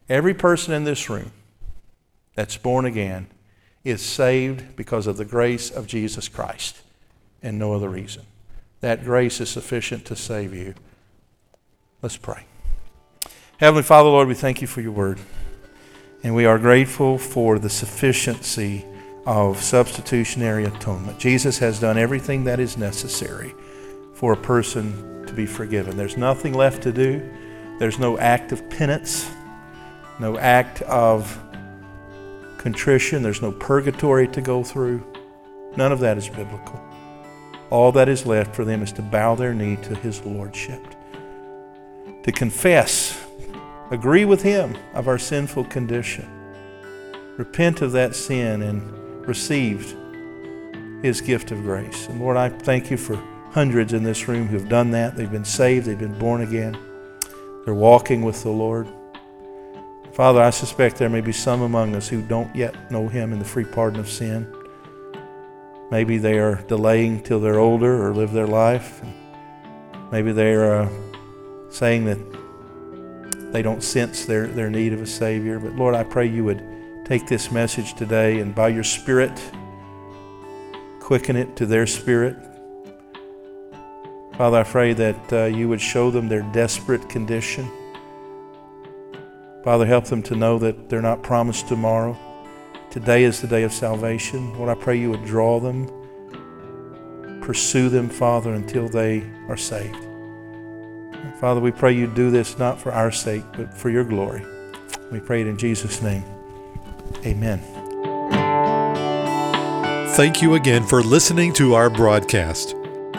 Every 0.09 0.33
person 0.33 0.73
in 0.73 0.85
this 0.85 1.11
room 1.11 1.33
that's 2.35 2.57
born 2.57 2.87
again 2.87 3.27
is 3.85 4.03
saved 4.03 4.77
because 4.77 5.07
of 5.07 5.17
the 5.17 5.25
grace 5.25 5.71
of 5.71 5.87
Jesus 5.87 6.29
Christ 6.29 6.83
and 7.43 7.59
no 7.59 7.73
other 7.73 7.89
reason. 7.89 8.25
That 8.81 9.05
grace 9.05 9.41
is 9.41 9.49
sufficient 9.49 10.05
to 10.07 10.17
save 10.17 10.55
you. 10.55 10.75
Let's 12.03 12.17
pray. 12.17 12.45
Heavenly 13.59 13.83
Father, 13.83 14.09
Lord, 14.09 14.29
we 14.29 14.35
thank 14.35 14.61
you 14.61 14.69
for 14.69 14.81
your 14.81 14.93
word. 14.93 15.19
And 16.23 16.35
we 16.35 16.47
are 16.47 16.59
grateful 16.59 17.19
for 17.19 17.59
the 17.59 17.71
sufficiency 17.71 18.85
of 19.27 19.63
substitutionary 19.63 20.65
atonement. 20.65 21.19
Jesus 21.19 21.59
has 21.59 21.81
done 21.81 21.99
everything 21.99 22.45
that 22.45 22.61
is 22.61 22.77
necessary 22.77 23.55
for 24.15 24.33
a 24.33 24.37
person 24.37 25.27
to 25.27 25.33
be 25.33 25.47
forgiven. 25.47 25.97
There's 25.97 26.17
nothing 26.17 26.55
left 26.55 26.83
to 26.85 26.93
do, 26.93 27.29
there's 27.79 27.99
no 27.99 28.19
act 28.19 28.51
of 28.51 28.69
penance, 28.71 29.31
no 30.19 30.39
act 30.39 30.83
of 30.83 31.39
contrition, 32.59 33.23
there's 33.23 33.43
no 33.43 33.53
purgatory 33.53 34.29
to 34.29 34.41
go 34.41 34.63
through. 34.63 35.05
None 35.77 35.93
of 35.93 36.01
that 36.01 36.19
is 36.19 36.29
biblical. 36.29 36.81
All 37.71 37.93
that 37.93 38.09
is 38.09 38.27
left 38.27 38.55
for 38.55 38.65
them 38.65 38.83
is 38.83 38.93
to 38.93 39.03
bow 39.03 39.35
their 39.35 39.55
knee 39.55 39.77
to 39.77 39.95
his 39.95 40.25
lordship, 40.25 40.83
to 42.23 42.33
confess 42.33 43.19
agree 43.91 44.25
with 44.25 44.43
Him 44.43 44.77
of 44.95 45.09
our 45.09 45.19
sinful 45.19 45.65
condition, 45.65 46.29
repent 47.37 47.83
of 47.83 47.93
that 47.93 48.15
sin, 48.15 48.63
and 48.63 49.27
receive 49.27 49.97
His 51.03 51.21
gift 51.21 51.51
of 51.51 51.63
grace. 51.63 52.07
And 52.09 52.21
Lord, 52.21 52.37
I 52.37 52.49
thank 52.49 52.91
you 52.91 52.97
for 52.97 53.17
hundreds 53.51 53.93
in 53.93 54.03
this 54.03 54.29
room 54.29 54.47
who 54.47 54.59
have 54.59 54.69
done 54.69 54.91
that. 54.91 55.17
They've 55.17 55.31
been 55.31 55.45
saved, 55.45 55.87
they've 55.87 55.99
been 55.99 56.19
born 56.19 56.43
again, 56.43 56.77
they're 57.65 57.75
walking 57.75 58.23
with 58.23 58.43
the 58.43 58.51
Lord. 58.51 58.89
Father, 60.19 60.43
I 60.43 60.51
suspect 60.51 60.97
there 60.97 61.09
may 61.09 61.21
be 61.21 61.31
some 61.31 61.63
among 61.63 61.95
us 61.95 62.09
who 62.09 62.21
don't 62.21 62.53
yet 62.53 62.91
know 62.91 63.07
Him 63.07 63.33
in 63.33 63.39
the 63.39 63.45
free 63.45 63.65
pardon 63.65 64.01
of 64.01 64.09
sin. 64.09 64.53
Maybe 65.93 66.19
they 66.19 66.41
are 66.41 66.57
delaying 66.63 67.23
till 67.23 67.39
they're 67.39 67.61
older 67.61 68.05
or 68.05 68.13
live 68.13 68.33
their 68.33 68.49
life. 68.49 69.01
Maybe 70.11 70.33
they 70.33 70.55
are 70.55 70.83
uh, 70.83 70.89
saying 71.71 72.07
that 72.07 73.53
they 73.53 73.63
don't 73.63 73.81
sense 73.81 74.25
their, 74.25 74.49
their 74.49 74.69
need 74.69 74.93
of 74.93 75.01
a 75.01 75.07
Savior. 75.07 75.61
But 75.61 75.77
Lord, 75.77 75.95
I 75.95 76.03
pray 76.03 76.27
you 76.27 76.43
would 76.47 76.65
take 77.05 77.29
this 77.29 77.53
message 77.53 77.95
today 77.95 78.41
and 78.41 78.53
by 78.53 78.71
your 78.71 78.83
Spirit, 78.83 79.41
quicken 80.99 81.37
it 81.37 81.55
to 81.55 81.65
their 81.65 81.87
spirit. 81.87 82.37
Father, 84.37 84.59
I 84.59 84.65
pray 84.65 84.95
that 84.95 85.33
uh, 85.33 85.45
you 85.45 85.69
would 85.69 85.81
show 85.81 86.11
them 86.11 86.29
their 86.29 86.43
desperate 86.53 87.09
condition. 87.09 87.71
Father, 89.69 89.85
help 89.85 90.07
them 90.07 90.23
to 90.23 90.35
know 90.35 90.59
that 90.59 90.89
they're 90.89 91.03
not 91.03 91.23
promised 91.23 91.69
tomorrow. 91.69 92.17
Today 92.89 93.25
is 93.25 93.43
the 93.43 93.47
day 93.47 93.65
of 93.65 93.73
salvation. 93.75 94.57
Lord, 94.57 94.71
I 94.71 94.75
pray 94.75 94.99
you 94.99 95.11
would 95.11 95.27
draw 95.27 95.61
them, 95.61 95.87
pursue 97.43 97.91
them, 97.91 98.09
Father, 98.09 98.55
until 98.55 98.89
they 98.89 99.31
are 99.47 99.59
saved. 99.59 100.07
Father, 101.39 101.61
we 101.61 101.71
pray 101.71 101.93
you 101.93 102.07
do 102.07 102.31
this 102.31 102.59
not 102.59 102.81
for 102.81 102.93
our 102.93 103.13
sake, 103.13 103.45
but 103.59 103.75
for 103.75 103.91
your 103.91 104.05
glory. 104.05 104.43
We 105.13 105.21
pray 105.21 105.43
it 105.43 105.47
in 105.47 105.59
Jesus' 105.59 106.01
name. 106.01 106.25
Amen. 107.27 107.61
Thank 110.15 110.41
you 110.41 110.55
again 110.55 110.83
for 110.87 111.03
listening 111.03 111.53
to 111.53 111.75
our 111.75 111.91
broadcast. 111.91 112.75